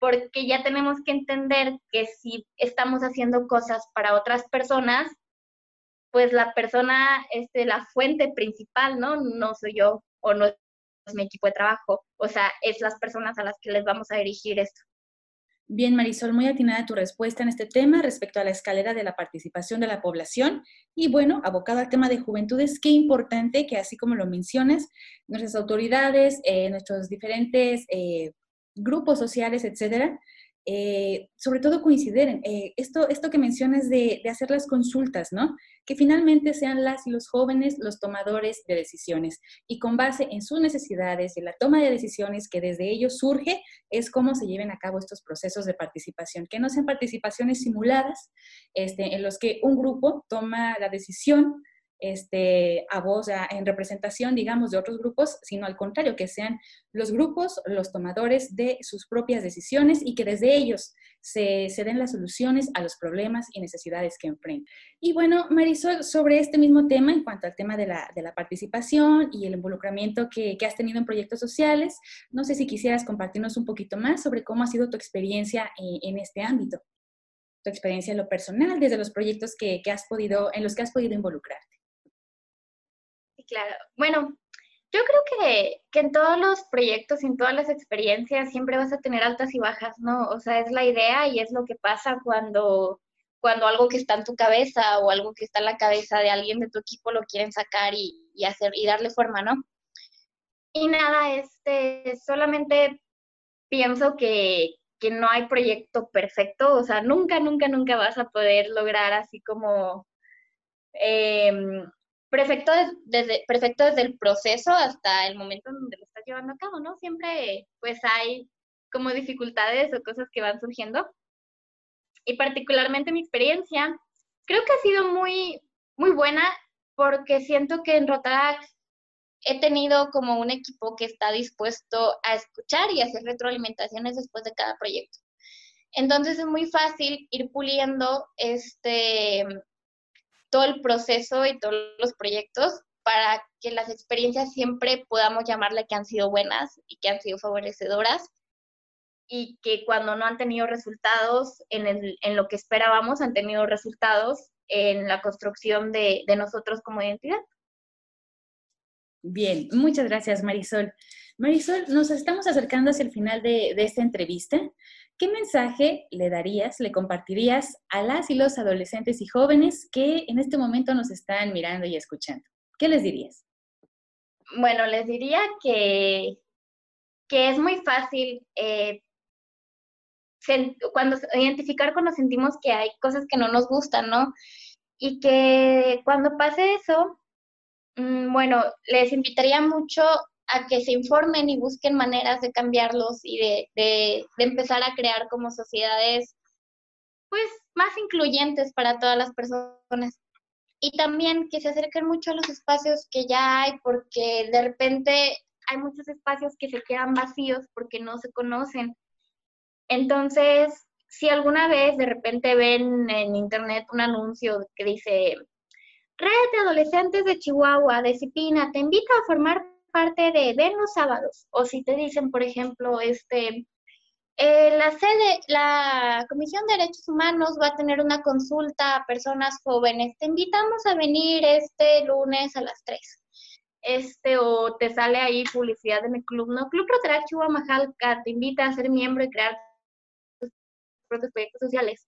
[0.00, 5.12] porque ya tenemos que entender que si estamos haciendo cosas para otras personas,
[6.10, 9.16] pues la persona, este, la fuente principal, ¿no?
[9.16, 13.38] No soy yo o no es mi equipo de trabajo, o sea, es las personas
[13.38, 14.80] a las que les vamos a dirigir esto.
[15.72, 19.14] Bien, Marisol, muy atinada tu respuesta en este tema respecto a la escalera de la
[19.14, 20.64] participación de la población.
[20.96, 24.88] Y bueno, abocado al tema de juventudes, qué importante que así como lo mencionas,
[25.28, 28.32] nuestras autoridades, eh, nuestros diferentes eh,
[28.74, 30.18] grupos sociales, etcétera,
[30.66, 32.42] eh, sobre todo coinciden.
[32.44, 35.56] Eh, esto, esto que mencionas de, de, hacer las consultas, ¿no?
[35.86, 40.42] Que finalmente sean las y los jóvenes los tomadores de decisiones y con base en
[40.42, 44.70] sus necesidades y la toma de decisiones que desde ellos surge es cómo se lleven
[44.70, 48.30] a cabo estos procesos de participación, que no sean participaciones simuladas
[48.74, 51.62] este, en los que un grupo toma la decisión
[52.00, 56.58] este, a voz, en representación, digamos, de otros grupos, sino al contrario, que sean
[56.92, 61.98] los grupos los tomadores de sus propias decisiones y que desde ellos se, se den
[61.98, 64.66] las soluciones a los problemas y necesidades que enfrentan.
[65.00, 68.34] Y bueno, Marisol, sobre este mismo tema, en cuanto al tema de la, de la
[68.34, 71.98] participación y el involucramiento que, que, has tenido en proyectos sociales,
[72.30, 75.98] no sé si quisieras compartirnos un poquito más sobre cómo ha sido tu experiencia en,
[76.02, 76.82] en este ámbito,
[77.62, 80.82] tu experiencia en lo personal, desde los proyectos que, que has podido, en los que
[80.82, 81.79] has podido involucrarte
[83.50, 83.74] claro.
[83.96, 84.36] Bueno,
[84.92, 88.98] yo creo que, que, en todos los proyectos, en todas las experiencias, siempre vas a
[88.98, 90.28] tener altas y bajas, ¿no?
[90.28, 93.00] O sea, es la idea y es lo que pasa cuando,
[93.40, 96.30] cuando algo que está en tu cabeza o algo que está en la cabeza de
[96.30, 99.62] alguien de tu equipo lo quieren sacar y, y hacer y darle forma, ¿no?
[100.72, 103.00] Y nada, este, solamente
[103.68, 108.68] pienso que, que no hay proyecto perfecto, o sea, nunca, nunca, nunca vas a poder
[108.70, 110.06] lograr así como
[110.94, 111.52] eh,
[112.30, 112.72] perfecto
[113.04, 116.80] desde, perfecto desde el proceso hasta el momento en donde lo estás llevando a cabo,
[116.80, 116.96] ¿no?
[116.96, 118.48] Siempre pues hay
[118.92, 121.08] como dificultades o cosas que van surgiendo.
[122.24, 123.96] Y particularmente mi experiencia,
[124.46, 125.60] creo que ha sido muy,
[125.96, 126.42] muy buena
[126.94, 128.64] porque siento que en Rotaract
[129.42, 134.52] he tenido como un equipo que está dispuesto a escuchar y hacer retroalimentaciones después de
[134.52, 135.18] cada proyecto.
[135.92, 139.46] Entonces es muy fácil ir puliendo este,
[140.50, 145.94] todo el proceso y todos los proyectos para que las experiencias siempre podamos llamarle que
[145.94, 148.28] han sido buenas y que han sido favorecedoras
[149.28, 153.64] y que cuando no han tenido resultados en, el, en lo que esperábamos, han tenido
[153.64, 157.38] resultados en la construcción de, de nosotros como identidad.
[159.22, 160.92] Bien, muchas gracias Marisol.
[161.38, 164.60] Marisol, nos estamos acercando hacia el final de, de esta entrevista.
[165.20, 170.38] ¿Qué mensaje le darías, le compartirías a las y los adolescentes y jóvenes que en
[170.38, 172.42] este momento nos están mirando y escuchando?
[172.78, 173.44] ¿Qué les dirías?
[174.58, 176.38] Bueno, les diría que,
[177.28, 179.02] que es muy fácil eh,
[180.94, 184.32] cuando identificar cuando sentimos que hay cosas que no nos gustan, ¿no?
[184.96, 187.20] Y que cuando pase eso,
[187.96, 190.02] mm, bueno, les invitaría mucho
[190.52, 194.94] a que se informen y busquen maneras de cambiarlos y de, de, de, empezar a
[194.94, 196.34] crear como sociedades
[197.28, 200.18] pues más incluyentes para todas las personas.
[200.80, 205.38] Y también que se acerquen mucho a los espacios que ya hay, porque de repente
[205.68, 208.96] hay muchos espacios que se quedan vacíos porque no se conocen.
[209.88, 215.36] Entonces, si alguna vez de repente ven en internet un anuncio que dice,
[216.16, 220.92] Red de Adolescentes de Chihuahua, de Cipina, te invita a formar parte de Ven los
[220.92, 221.46] sábados.
[221.50, 223.66] O si te dicen, por ejemplo, este,
[224.36, 229.58] eh, la sede, la Comisión de Derechos Humanos va a tener una consulta a personas
[229.64, 230.16] jóvenes.
[230.18, 233.00] Te invitamos a venir este lunes a las 3.
[233.82, 236.68] Este, o te sale ahí publicidad de mi club, ¿no?
[236.68, 237.64] Club Rotaract Chihuahua
[238.24, 239.56] te invita a ser miembro y crear
[241.10, 242.06] propios proyectos sociales,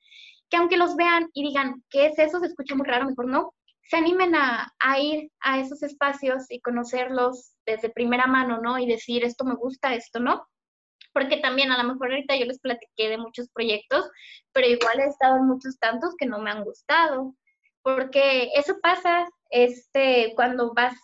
[0.49, 2.41] que aunque los vean y digan, ¿qué es eso?
[2.41, 3.53] Se escucha muy raro, mejor no,
[3.89, 8.79] se animen a, ir a esos espacios y conocerlos desde primera mano, ¿no?
[8.79, 10.47] Y decir, esto me gusta, esto no.
[11.13, 14.09] Porque también a lo mejor ahorita yo les platiqué de muchos proyectos,
[14.53, 17.35] pero igual he estado en muchos tantos que no me han gustado.
[17.83, 20.95] Porque eso pasa este, cuando vas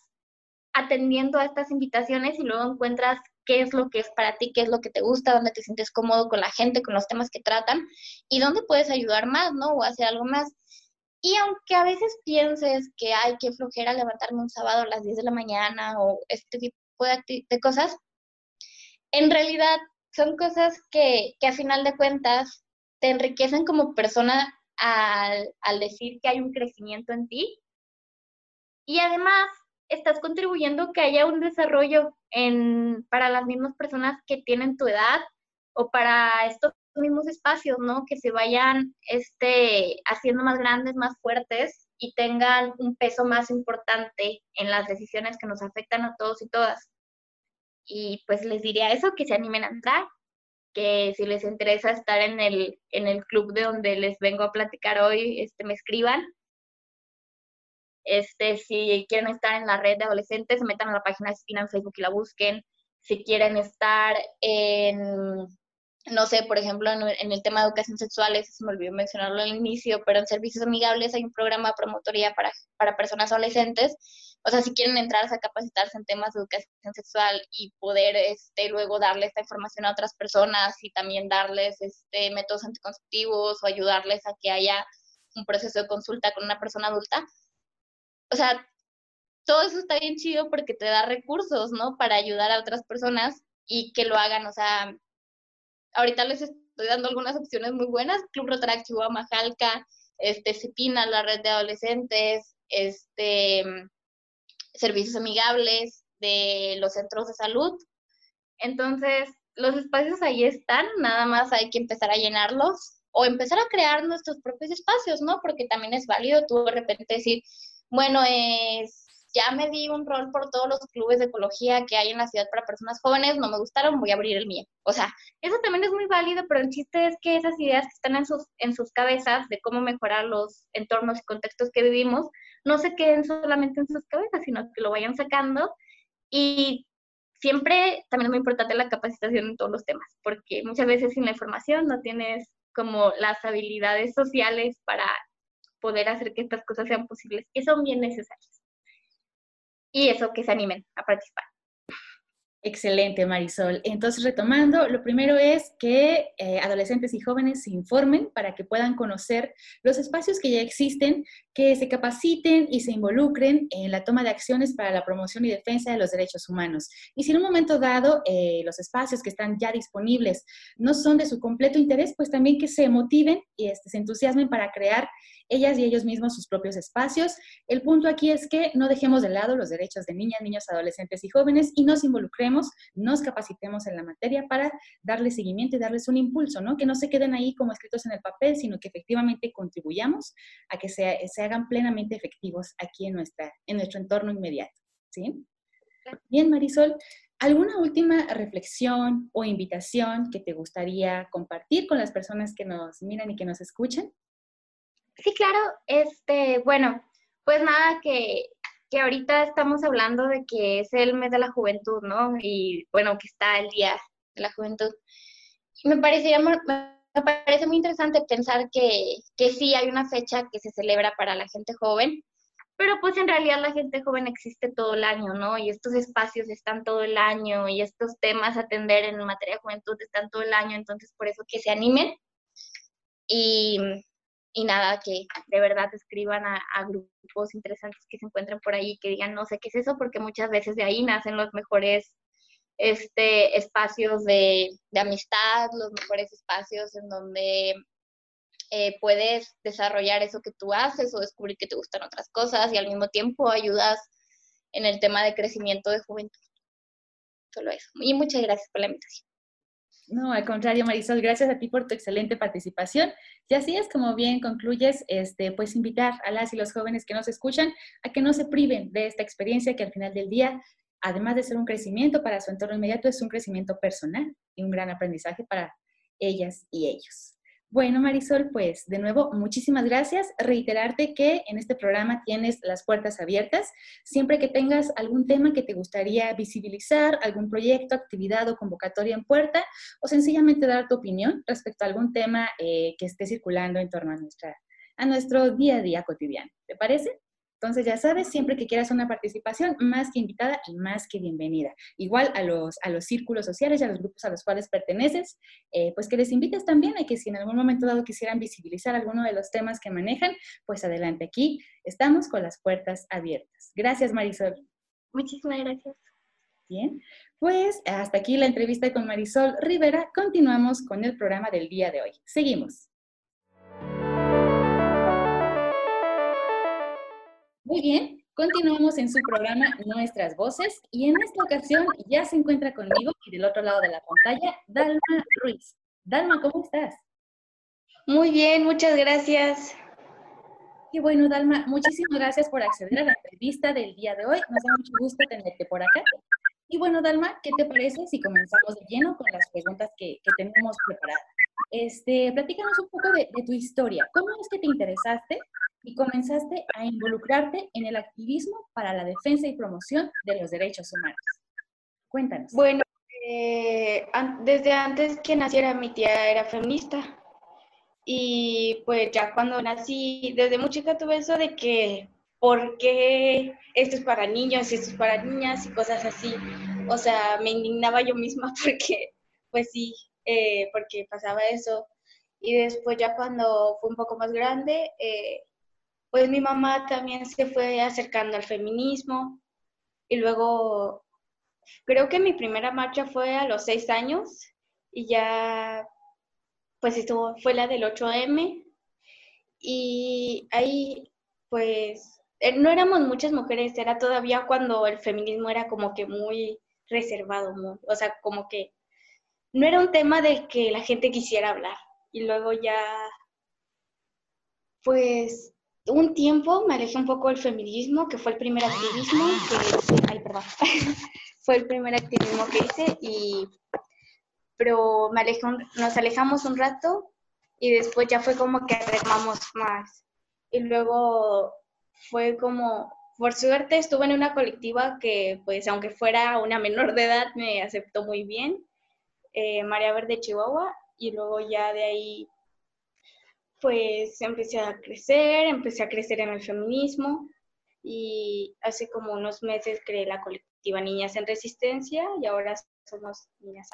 [0.73, 4.63] atendiendo a estas invitaciones y luego encuentras qué es lo que es para ti, qué
[4.63, 7.31] es lo que te gusta, dónde te sientes cómodo con la gente, con los temas
[7.31, 7.87] que tratan
[8.29, 9.73] y dónde puedes ayudar más, ¿no?
[9.73, 10.53] O hacer algo más.
[11.21, 15.17] Y aunque a veces pienses que hay que flojera levantarme un sábado a las 10
[15.17, 17.97] de la mañana o este tipo de, cosas,
[19.13, 19.79] en realidad
[20.13, 22.65] son cosas que, que, a final de cuentas
[23.01, 27.61] te enriquecen como persona al, al decir que hay un crecimiento en ti.
[28.87, 29.49] Y además
[29.89, 35.21] estás contribuyendo que haya un desarrollo en, para las mismas personas que tienen tu edad
[35.75, 38.05] o para estos mismos espacios, ¿no?
[38.07, 44.43] Que se vayan este, haciendo más grandes, más fuertes y tengan un peso más importante
[44.55, 46.91] en las decisiones que nos afectan a todos y todas.
[47.87, 50.07] Y pues les diría eso, que se animen a entrar,
[50.75, 54.53] que si les interesa estar en el, en el club de donde les vengo a
[54.53, 56.23] platicar hoy, este, me escriban
[58.09, 61.37] este, si quieren estar en la red de adolescentes, se metan a la página de
[61.37, 62.65] Spina en Facebook y la busquen.
[63.01, 65.47] Si quieren estar en,
[66.11, 69.41] no sé, por ejemplo, en, el tema de educación sexual, eso se me olvidó mencionarlo
[69.43, 73.97] al inicio, pero en servicios amigables hay un programa de promotoría para, para personas adolescentes.
[74.45, 78.69] O sea, si quieren entrar a capacitarse en temas de educación sexual y poder este,
[78.69, 84.27] luego darle esta información a otras personas y también darles este, métodos anticonceptivos o ayudarles
[84.27, 84.87] a que haya
[85.35, 87.27] un proceso de consulta con una persona adulta,
[88.31, 88.67] o sea,
[89.47, 91.97] todo eso está bien chido porque te da recursos, ¿no?
[91.97, 94.95] Para ayudar a otras personas y que lo hagan, o sea,
[95.95, 99.87] ahorita les estoy dando algunas opciones muy buenas, Club Rotaract Chihuahua Majalca,
[100.19, 103.65] este, Cepina, la red de adolescentes, este,
[104.75, 107.73] servicios amigables de los centros de salud.
[108.59, 113.69] Entonces, los espacios ahí están, nada más hay que empezar a llenarlos o empezar a
[113.71, 115.41] crear nuestros propios espacios, ¿no?
[115.43, 117.43] Porque también es válido tú de repente decir,
[117.91, 122.11] bueno, es, ya me di un rol por todos los clubes de ecología que hay
[122.11, 124.65] en la ciudad para personas jóvenes, no me gustaron, voy a abrir el mío.
[124.85, 125.13] O sea,
[125.43, 128.27] eso también es muy válido, pero el chiste es que esas ideas que están en
[128.27, 132.29] sus, en sus cabezas de cómo mejorar los entornos y contextos que vivimos,
[132.65, 135.71] no se queden solamente en sus cabezas, sino que lo vayan sacando
[136.31, 136.87] y
[137.41, 141.25] siempre también es muy importante la capacitación en todos los temas, porque muchas veces sin
[141.25, 145.05] la información no tienes como las habilidades sociales para
[145.81, 148.58] poder hacer que estas cosas sean posibles, que son bien necesarias.
[149.99, 151.43] Y eso, que se animen a participar.
[152.63, 153.81] Excelente, Marisol.
[153.83, 158.95] Entonces, retomando, lo primero es que eh, adolescentes y jóvenes se informen para que puedan
[158.95, 164.23] conocer los espacios que ya existen, que se capaciten y se involucren en la toma
[164.23, 166.89] de acciones para la promoción y defensa de los derechos humanos.
[167.17, 170.45] Y si en un momento dado eh, los espacios que están ya disponibles
[170.77, 174.49] no son de su completo interés, pues también que se motiven y este, se entusiasmen
[174.49, 175.09] para crear
[175.49, 177.37] ellas y ellos mismos sus propios espacios.
[177.67, 181.25] El punto aquí es que no dejemos de lado los derechos de niñas, niños, adolescentes
[181.25, 184.71] y jóvenes y nos involucremos, nos capacitemos en la materia para
[185.03, 186.77] darle seguimiento y darles un impulso, ¿no?
[186.77, 190.35] Que no se queden ahí como escritos en el papel, sino que efectivamente contribuyamos
[190.69, 194.81] a que se, se hagan plenamente efectivos aquí en, nuestra, en nuestro entorno inmediato,
[195.11, 195.45] ¿sí?
[196.31, 196.97] Bien, Marisol,
[197.41, 203.31] ¿Alguna última reflexión o invitación que te gustaría compartir con las personas que nos miran
[203.31, 204.11] y que nos escuchan?
[205.19, 205.59] Sí, claro.
[205.87, 207.03] Este, bueno,
[207.45, 208.47] pues nada, que,
[208.91, 212.37] que ahorita estamos hablando de que es el mes de la juventud, ¿no?
[212.41, 213.99] Y bueno, que está el Día
[214.37, 214.91] de la Juventud.
[215.85, 220.71] me parecería, me parece muy interesante pensar que, que sí hay una fecha que se
[220.71, 222.23] celebra para la gente joven,
[222.77, 225.59] pero pues en realidad la gente joven existe todo el año, ¿no?
[225.59, 229.61] Y estos espacios están todo el año y estos temas a atender en materia de
[229.61, 232.15] juventud están todo el año, entonces por eso que se animen.
[233.27, 233.79] Y
[234.59, 239.11] y nada, que de verdad escriban a, grupos interesantes que se encuentren por ahí, que
[239.11, 242.13] digan, no sé qué es eso, porque muchas veces de ahí nacen los mejores
[242.77, 247.75] este, espacios de, amistad, los mejores espacios en donde
[248.73, 252.79] eh, puedes desarrollar eso que tú haces o descubrir que te gustan otras cosas y
[252.79, 254.01] al mismo tiempo ayudas
[254.73, 256.41] en el tema de crecimiento de juventud.
[257.55, 257.89] Solo eso.
[257.95, 259.28] Y muchas gracias por la invitación.
[260.11, 263.11] No, al contrario, Marisol, gracias a ti por tu excelente participación.
[263.49, 267.15] Y así es como bien concluyes, este, pues invitar a las y los jóvenes que
[267.15, 270.63] nos escuchan a que no se priven de esta experiencia que al final del día,
[271.01, 274.71] además de ser un crecimiento para su entorno inmediato, es un crecimiento personal y un
[274.71, 275.75] gran aprendizaje para
[276.19, 277.38] ellas y ellos.
[277.71, 280.27] Bueno, Marisol, pues de nuevo, muchísimas gracias.
[280.39, 283.71] Reiterarte que en este programa tienes las puertas abiertas.
[284.05, 289.25] Siempre que tengas algún tema que te gustaría visibilizar, algún proyecto, actividad o convocatoria en
[289.25, 289.63] puerta,
[290.01, 294.13] o sencillamente dar tu opinión respecto a algún tema eh, que esté circulando en torno
[294.13, 296.51] a, nuestro día a día cotidiano.
[296.67, 297.21] ¿Te parece?
[297.61, 301.75] Entonces, ya sabes, siempre que quieras una participación, más que invitada y más que bienvenida.
[301.97, 305.39] Igual a los, a los círculos sociales y a los grupos a los cuales perteneces,
[305.73, 308.95] eh, pues que les invites también a que si en algún momento dado quisieran visibilizar
[308.95, 310.33] alguno de los temas que manejan,
[310.67, 313.73] pues adelante, aquí estamos con las puertas abiertas.
[313.75, 314.55] Gracias, Marisol.
[315.13, 315.97] Muchísimas gracias.
[316.69, 317.01] Bien,
[317.39, 320.11] pues hasta aquí la entrevista con Marisol Rivera.
[320.15, 322.13] Continuamos con el programa del día de hoy.
[322.27, 322.88] Seguimos.
[327.69, 332.73] Muy bien, continuamos en su programa Nuestras Voces y en esta ocasión ya se encuentra
[332.73, 335.77] conmigo y del otro lado de la pantalla Dalma Ruiz.
[336.03, 336.95] Dalma, ¿cómo estás?
[338.07, 339.75] Muy bien, muchas gracias.
[340.93, 344.41] Qué bueno, Dalma, muchísimas gracias por acceder a la entrevista del día de hoy.
[344.49, 346.03] Nos da mucho gusto tenerte por acá.
[346.69, 350.31] Y bueno, Dalma, ¿qué te parece si comenzamos de lleno con las preguntas que, que
[350.37, 351.23] tenemos preparadas?
[351.71, 354.09] Este, platícanos un poco de, de tu historia.
[354.13, 355.39] ¿Cómo es que te interesaste
[355.83, 360.93] y comenzaste a involucrarte en el activismo para la defensa y promoción de los derechos
[360.93, 361.17] humanos.
[362.09, 362.53] Cuéntanos.
[362.53, 362.83] Bueno,
[363.27, 364.07] eh,
[364.43, 367.03] desde antes que naciera mi tía era feminista
[368.05, 372.09] y pues ya cuando nací, desde muy chica tuve eso de que,
[372.39, 376.35] ¿por qué esto es para niños y esto es para niñas y cosas así?
[376.89, 379.15] O sea, me indignaba yo misma porque,
[379.51, 381.87] pues sí, eh, porque pasaba eso.
[382.41, 385.43] Y después ya cuando fue un poco más grande, eh,
[386.11, 389.41] pues mi mamá también se fue acercando al feminismo
[390.09, 391.05] y luego
[391.85, 394.47] creo que mi primera marcha fue a los seis años
[394.93, 395.87] y ya
[396.81, 398.65] pues estuvo, fue la del 8M
[399.61, 401.13] y ahí
[401.51, 402.18] pues
[402.57, 406.59] no éramos muchas mujeres, era todavía cuando el feminismo era como que muy
[406.89, 407.55] reservado,
[407.87, 408.73] o sea, como que
[409.53, 411.77] no era un tema de que la gente quisiera hablar.
[412.13, 412.81] Y luego ya,
[414.83, 415.53] pues
[415.87, 420.21] un tiempo me alejé un poco del feminismo, que fue el primer activismo que ay,
[420.21, 420.43] perdón,
[421.41, 423.49] fue el primer activismo que hice y
[424.57, 425.41] pero me alejé
[425.77, 427.13] nos alejamos un rato
[427.59, 430.05] y después ya fue como que arreglamos más.
[430.51, 431.53] Y luego
[432.11, 437.05] fue como, por suerte estuve en una colectiva que pues aunque fuera una menor de
[437.05, 438.65] edad me aceptó muy bien,
[439.33, 442.29] eh, María Verde Chihuahua, y luego ya de ahí
[443.61, 447.29] pues empecé a crecer, empecé a crecer en el feminismo
[447.83, 453.69] y hace como unos meses creé la colectiva Niñas en Resistencia y ahora somos niñas,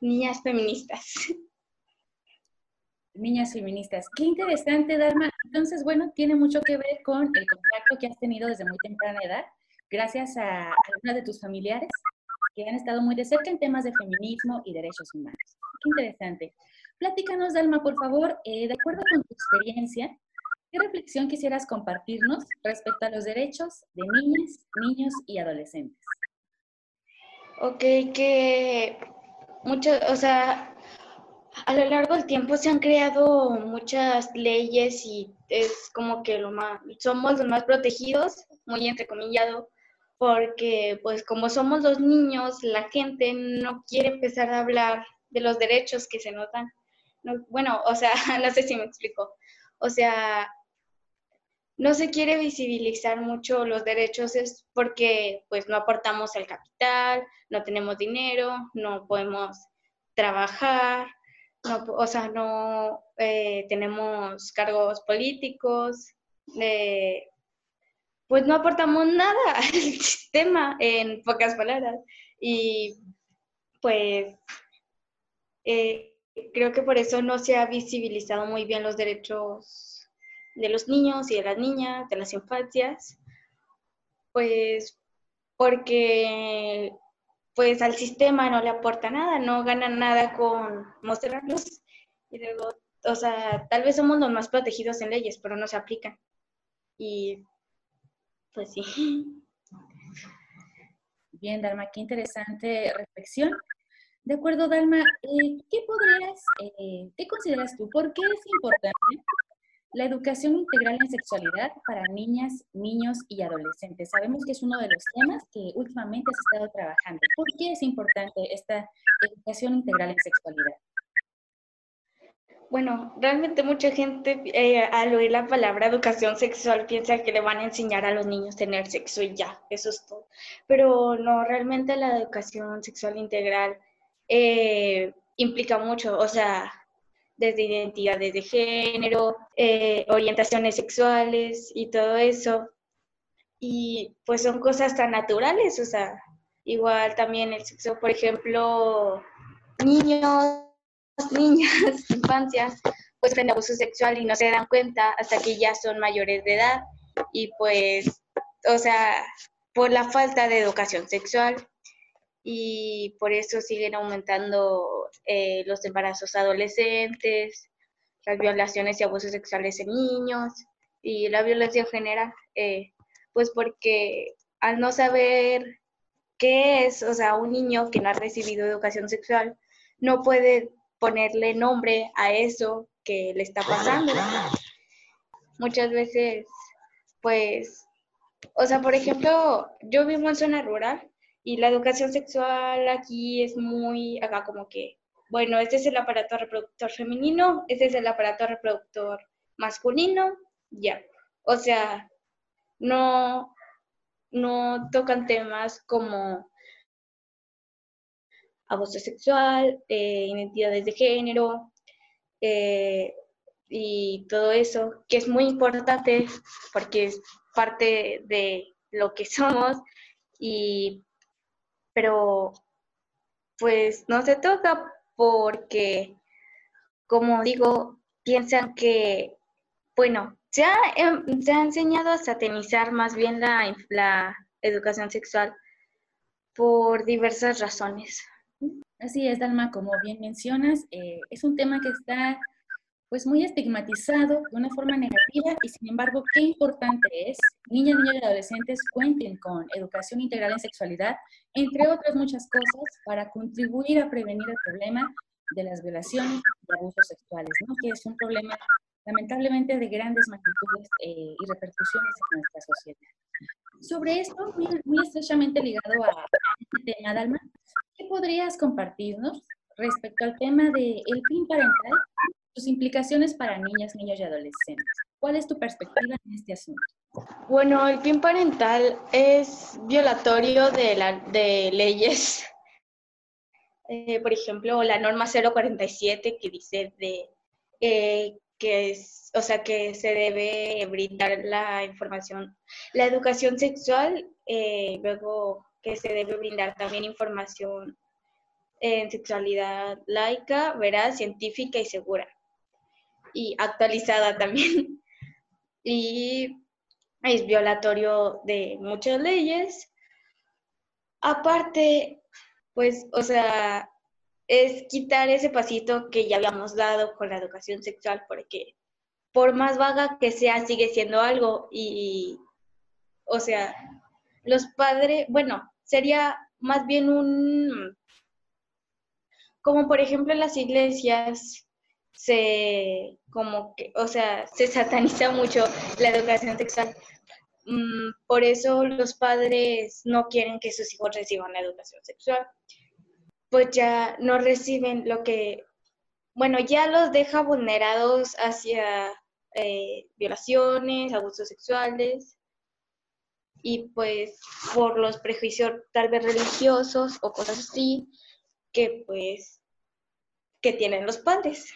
[0.00, 1.14] niñas feministas.
[3.14, 4.06] Niñas feministas.
[4.14, 5.30] Qué interesante, Dharma.
[5.44, 9.18] Entonces, bueno, tiene mucho que ver con el contacto que has tenido desde muy temprana
[9.24, 9.44] edad,
[9.90, 11.90] gracias a algunas de tus familiares
[12.54, 15.38] que han estado muy de cerca en temas de feminismo y derechos humanos.
[15.82, 16.54] Qué interesante.
[16.98, 20.16] Platícanos, Dalma, por favor, eh, de acuerdo con tu experiencia,
[20.70, 26.04] ¿qué reflexión quisieras compartirnos respecto a los derechos de niñas, niños y adolescentes?
[27.62, 28.98] Ok, que
[29.64, 30.74] mucho, o sea,
[31.66, 36.50] a lo largo del tiempo se han creado muchas leyes y es como que lo
[36.50, 39.68] más, somos los más protegidos, muy entrecomillado,
[40.18, 45.58] porque pues como somos los niños, la gente no quiere empezar a hablar de los
[45.58, 46.70] derechos que se notan
[47.48, 49.34] bueno, o sea, no sé si me explico.
[49.78, 50.48] O sea,
[51.76, 57.62] no se quiere visibilizar mucho los derechos es porque pues no aportamos el capital, no
[57.62, 59.56] tenemos dinero, no podemos
[60.14, 61.06] trabajar,
[61.64, 66.14] no, o sea, no eh, tenemos cargos políticos,
[66.60, 67.28] eh,
[68.26, 71.96] pues no aportamos nada al sistema, en pocas palabras.
[72.40, 72.98] Y
[73.82, 74.34] pues
[75.64, 76.14] eh,
[76.52, 80.06] creo que por eso no se ha visibilizado muy bien los derechos
[80.54, 83.18] de los niños y de las niñas, de las infancias,
[84.32, 84.98] pues
[85.56, 86.92] porque
[87.54, 91.82] pues al sistema no le aporta nada, no ganan nada con mostrarlos.
[92.30, 92.74] Y luego,
[93.04, 96.18] o sea, tal vez somos los más protegidos en leyes, pero no se aplican.
[96.98, 97.44] Y
[98.52, 99.44] pues sí.
[101.32, 103.50] Bien, Dalma, qué interesante reflexión.
[104.24, 107.88] De acuerdo, Dalma, eh, ¿qué podrías, eh, qué consideras tú?
[107.90, 109.24] ¿Por qué es importante
[109.92, 114.10] la educación integral en sexualidad para niñas, niños y adolescentes?
[114.10, 117.20] Sabemos que es uno de los temas que últimamente has estado trabajando.
[117.36, 118.88] ¿Por qué es importante esta
[119.26, 120.76] educación integral en sexualidad?
[122.70, 127.58] Bueno, realmente mucha gente eh, al oír la palabra educación sexual piensa que le van
[127.58, 130.28] a enseñar a los niños tener sexo y ya, eso es todo.
[130.68, 133.76] Pero no, realmente la educación sexual integral
[134.28, 136.72] eh, implica mucho, o sea,
[137.40, 142.68] desde identidades de género, eh, orientaciones sexuales y todo eso.
[143.58, 146.22] Y pues son cosas tan naturales, o sea,
[146.64, 149.22] igual también el sexo, por ejemplo,
[149.82, 150.66] niños
[151.32, 151.72] niñas,
[152.10, 152.80] infancias,
[153.20, 156.54] pues sufren abuso sexual y no se dan cuenta hasta que ya son mayores de
[156.54, 156.82] edad
[157.32, 158.22] y pues,
[158.68, 159.24] o sea,
[159.74, 161.56] por la falta de educación sexual
[162.42, 167.68] y por eso siguen aumentando eh, los embarazos adolescentes,
[168.26, 170.52] las violaciones y abusos sexuales en niños
[171.02, 172.06] y la violencia en
[172.54, 172.92] eh,
[173.32, 175.80] pues porque al no saber
[176.38, 179.56] qué es, o sea, un niño que no ha recibido educación sexual,
[179.98, 184.12] no puede ponerle nombre a eso que le está pasando.
[185.58, 186.46] Muchas veces,
[187.20, 187.84] pues,
[188.54, 191.10] o sea, por ejemplo, yo vivo en zona rural
[191.42, 194.98] y la educación sexual aquí es muy, acá como que,
[195.30, 199.20] bueno, este es el aparato reproductor femenino, este es el aparato reproductor
[199.56, 200.36] masculino,
[200.70, 201.00] ya.
[201.42, 202.10] O sea,
[202.80, 203.54] no,
[204.32, 206.50] no tocan temas como
[208.66, 211.72] abuso sexual, eh, identidades de género
[212.40, 213.14] eh,
[213.68, 216.26] y todo eso, que es muy importante
[216.72, 217.22] porque es
[217.54, 219.76] parte de lo que somos,
[220.40, 221.04] y,
[221.92, 222.52] pero
[223.58, 226.16] pues no se toca porque,
[227.06, 229.36] como digo, piensan que,
[229.94, 235.54] bueno, se ha, em, se ha enseñado a satanizar más bien la, la educación sexual
[236.56, 238.22] por diversas razones.
[238.98, 242.40] Así es, Dalma, como bien mencionas, eh, es un tema que está
[243.10, 247.36] pues muy estigmatizado de una forma negativa y sin embargo, qué importante es
[247.68, 251.16] niñas, niños y adolescentes cuenten con educación integral en sexualidad,
[251.54, 255.12] entre otras muchas cosas, para contribuir a prevenir el problema
[255.56, 257.74] de las violaciones y abusos sexuales, ¿no?
[257.82, 258.56] que es un problema
[259.04, 263.00] lamentablemente de grandes magnitudes eh, y repercusiones en nuestra sociedad.
[263.80, 266.26] Sobre esto, muy, muy estrechamente ligado a
[266.60, 267.40] este tema, Dalma,
[267.96, 269.42] ¿Qué podrías compartirnos
[269.76, 271.98] respecto al tema del el PIN parental,
[272.54, 274.86] sus implicaciones para niñas, niños y adolescentes?
[275.18, 276.82] ¿Cuál es tu perspectiva en este asunto?
[277.48, 282.44] Bueno, el PIN parental es violatorio de, la, de leyes.
[283.92, 287.28] Eh, por ejemplo, la norma 047 que dice de
[287.80, 292.56] eh, que es, o sea, que se debe brindar la información,
[292.92, 297.98] la educación sexual, eh, luego que se debe brindar también información
[298.80, 302.28] en sexualidad laica, veraz, científica y segura.
[303.34, 305.02] Y actualizada también.
[305.84, 306.56] y
[307.22, 309.92] es violatorio de muchas leyes.
[311.20, 312.22] Aparte,
[312.74, 313.90] pues, o sea,
[314.46, 318.74] es quitar ese pasito que ya habíamos dado con la educación sexual, porque
[319.32, 321.68] por más vaga que sea, sigue siendo algo.
[321.70, 322.38] Y,
[323.24, 323.74] o sea,
[324.44, 327.96] los padres, bueno, sería más bien un,
[329.62, 331.66] como por ejemplo en las iglesias
[332.20, 335.64] se, como que, o sea, se sataniza mucho
[335.98, 336.94] la educación sexual.
[337.64, 342.46] Mm, por eso los padres no quieren que sus hijos reciban la educación sexual.
[343.48, 345.64] Pues ya no reciben lo que,
[346.34, 349.12] bueno, ya los deja vulnerados hacia
[349.54, 352.36] eh, violaciones, abusos sexuales
[353.62, 354.40] y pues
[354.74, 358.10] por los prejuicios tal vez religiosos o cosas así
[358.72, 359.62] que pues
[360.60, 361.72] que tienen los padres.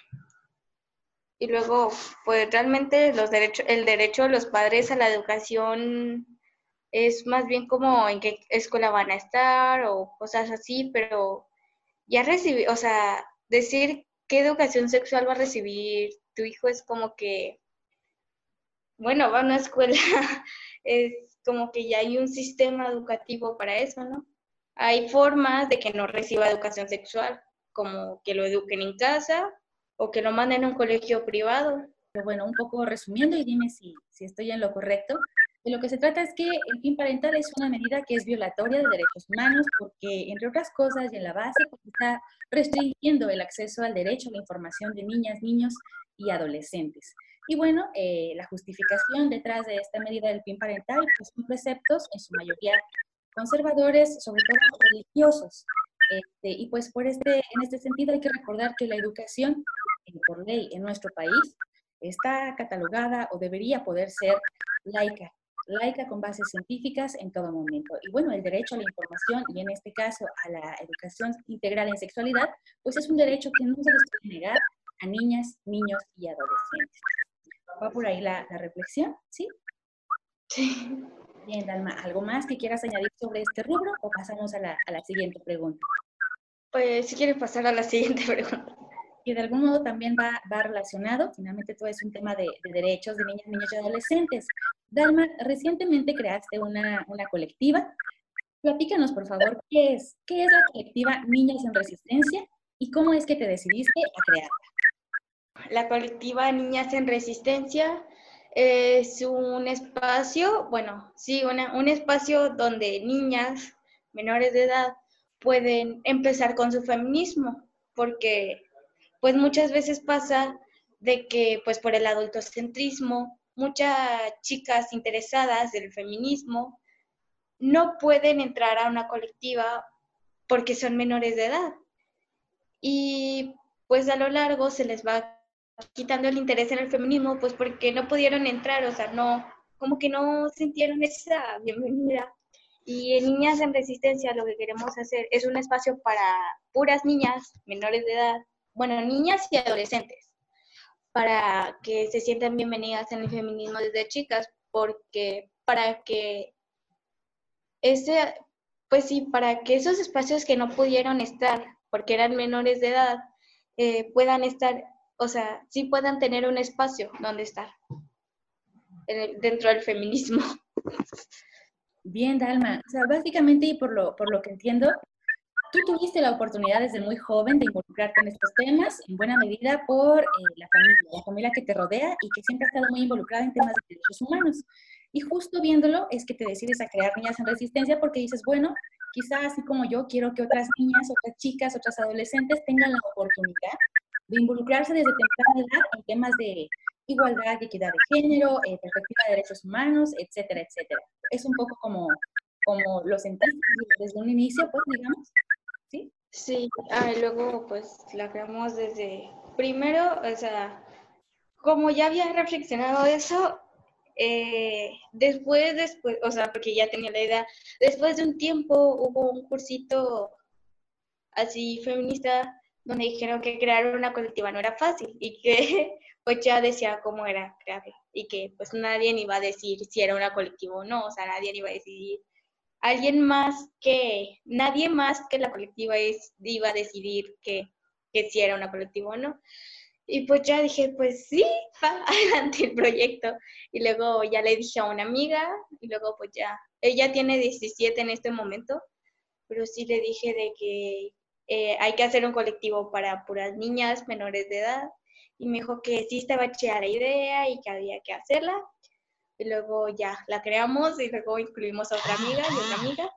[1.45, 1.93] Y luego,
[2.25, 6.27] pues realmente los derechos, el derecho de los padres a la educación
[6.91, 11.47] es más bien como en qué escuela van a estar o cosas así, pero
[12.07, 17.15] ya recibir, o sea, decir qué educación sexual va a recibir tu hijo es como
[17.15, 17.61] que,
[18.97, 19.93] bueno, va a una escuela,
[20.85, 21.13] es
[21.45, 24.27] como que ya hay un sistema educativo para eso, ¿no?
[24.77, 27.39] hay formas de que no reciba educación sexual,
[27.73, 29.53] como que lo eduquen en casa
[29.97, 31.87] o que lo manden a un colegio privado.
[32.13, 35.19] Pero bueno, un poco resumiendo y dime si, si estoy en lo correcto.
[35.65, 38.25] De lo que se trata es que el fin parental es una medida que es
[38.25, 42.21] violatoria de derechos humanos porque, entre otras cosas, y en la base, pues, está
[42.51, 45.75] restringiendo el acceso al derecho a la información de niñas, niños
[46.19, 47.15] y adolescentes.
[47.49, 52.09] Y bueno, eh, la justificación detrás de esta medida del fin parental pues, son preceptos,
[52.13, 52.75] en su mayoría
[53.35, 55.67] conservadores, sobre todo religiosos.
[56.19, 59.65] Este, y pues por este, en este sentido hay que recordar que la educación,
[60.07, 61.57] eh, por ley en nuestro país,
[62.01, 64.35] está catalogada o debería poder ser
[64.85, 65.33] laica,
[65.67, 67.95] laica con bases científicas en todo momento.
[68.03, 71.89] Y bueno, el derecho a la información y en este caso a la educación integral
[71.89, 72.49] en sexualidad,
[72.83, 74.59] pues es un derecho que no se les puede negar
[75.01, 77.01] a niñas, niños y adolescentes.
[77.83, 79.17] ¿Va por ahí la, reflexión?
[79.31, 79.49] ¿Sí?
[80.49, 81.05] Sí.
[81.47, 84.93] Bien, Dalma, ¿algo más que quieras añadir sobre este rubro o pasamos a la, a
[84.93, 85.81] la siguiente pregunta?
[86.75, 88.77] Pues si quieres pasar a la siguiente pregunta.
[89.25, 92.73] Y de algún modo también va, va relacionado, finalmente todo es un tema de, de,
[92.73, 94.47] derechos de niñas, niños y adolescentes.
[94.91, 97.95] Dalma, recientemente creaste una, una colectiva.
[98.61, 100.17] Platícanos, por favor, ¿qué es?
[100.27, 102.45] ¿Qué es la colectiva Niñas en Resistencia
[102.81, 105.71] y cómo es que te decidiste a crearla?
[105.71, 108.05] La colectiva Niñas en Resistencia
[108.51, 113.77] es un espacio, bueno, sí, un espacio donde niñas
[114.13, 114.95] menores de edad
[115.41, 117.63] pueden empezar con su feminismo,
[117.95, 118.63] porque
[119.21, 120.59] pues muchas veces pasa
[121.01, 126.81] de que pues por el adultocentrismo, muchas chicas interesadas del feminismo
[127.59, 129.85] no pueden entrar a una colectiva
[130.47, 131.75] porque son menores de edad.
[132.81, 133.55] Y
[133.87, 135.39] pues a lo largo se les va
[135.93, 139.47] quitando el interés en el feminismo, pues porque no pudieron entrar, o sea, no,
[139.79, 142.33] como que no sintieron esa bienvenida.
[142.85, 146.35] Y en Niñas en Resistencia lo que queremos hacer es un espacio para
[146.73, 148.37] puras niñas menores de edad,
[148.75, 150.31] bueno, niñas y adolescentes,
[151.13, 156.55] para que se sientan bienvenidas en el feminismo desde chicas, porque para que
[157.81, 158.35] ese,
[158.89, 163.19] pues sí, para que esos espacios que no pudieron estar porque eran menores de edad,
[163.77, 164.85] eh, puedan estar
[165.17, 167.69] o sea, sí puedan tener un espacio donde estar
[169.41, 170.43] dentro del feminismo.
[172.05, 172.81] Bien, Dalma.
[172.87, 174.93] O sea, básicamente, y por lo, por lo que entiendo,
[175.73, 179.83] tú tuviste la oportunidad desde muy joven de involucrarte en estos temas, en buena medida
[179.87, 180.27] por eh,
[180.57, 183.53] la familia, la familia que te rodea y que siempre ha estado muy involucrada en
[183.55, 184.63] temas de derechos humanos.
[185.13, 188.75] Y justo viéndolo es que te decides a crear Niñas en Resistencia porque dices, bueno,
[189.15, 193.79] quizás así como yo quiero que otras niñas, otras chicas, otras adolescentes tengan la oportunidad
[194.29, 196.69] de involucrarse desde temprana edad en temas de
[197.07, 201.01] igualdad y equidad de género, eh, perspectiva de derechos humanos, etcétera, etcétera.
[201.31, 202.09] Es un poco como,
[202.65, 203.59] como lo sentiste
[203.99, 205.33] desde un inicio, pues, digamos,
[205.89, 206.13] ¿sí?
[206.31, 210.83] Sí, ah, luego pues la creamos desde, primero, o sea,
[211.57, 213.61] como ya había reflexionado eso,
[214.17, 217.47] eh, después, después, o sea, porque ya tenía la idea,
[217.81, 220.31] después de un tiempo hubo un cursito
[221.33, 226.61] así feminista donde dijeron que crear una colectiva no era fácil y que pues ya
[226.61, 230.77] decía cómo era crearla y que pues nadie iba a decir si era una colectiva
[230.77, 232.21] o no, o sea, nadie iba a decidir.
[232.81, 237.65] Alguien más que, nadie más que la colectiva es, iba a decidir que,
[238.13, 239.41] que si era una colectiva o no.
[240.07, 241.45] Y pues ya dije, pues sí,
[242.07, 243.33] adelante el proyecto.
[243.73, 245.51] Y luego ya le dije a una amiga
[245.81, 248.81] y luego pues ya, ella tiene 17 en este momento,
[249.47, 251.11] pero sí le dije de que
[251.49, 254.89] eh, hay que hacer un colectivo para puras niñas menores de edad.
[255.39, 258.55] Y me dijo que sí estaba chida la idea y que había que hacerla.
[259.39, 263.11] Y luego ya la creamos y luego incluimos a otra amiga y otra amiga.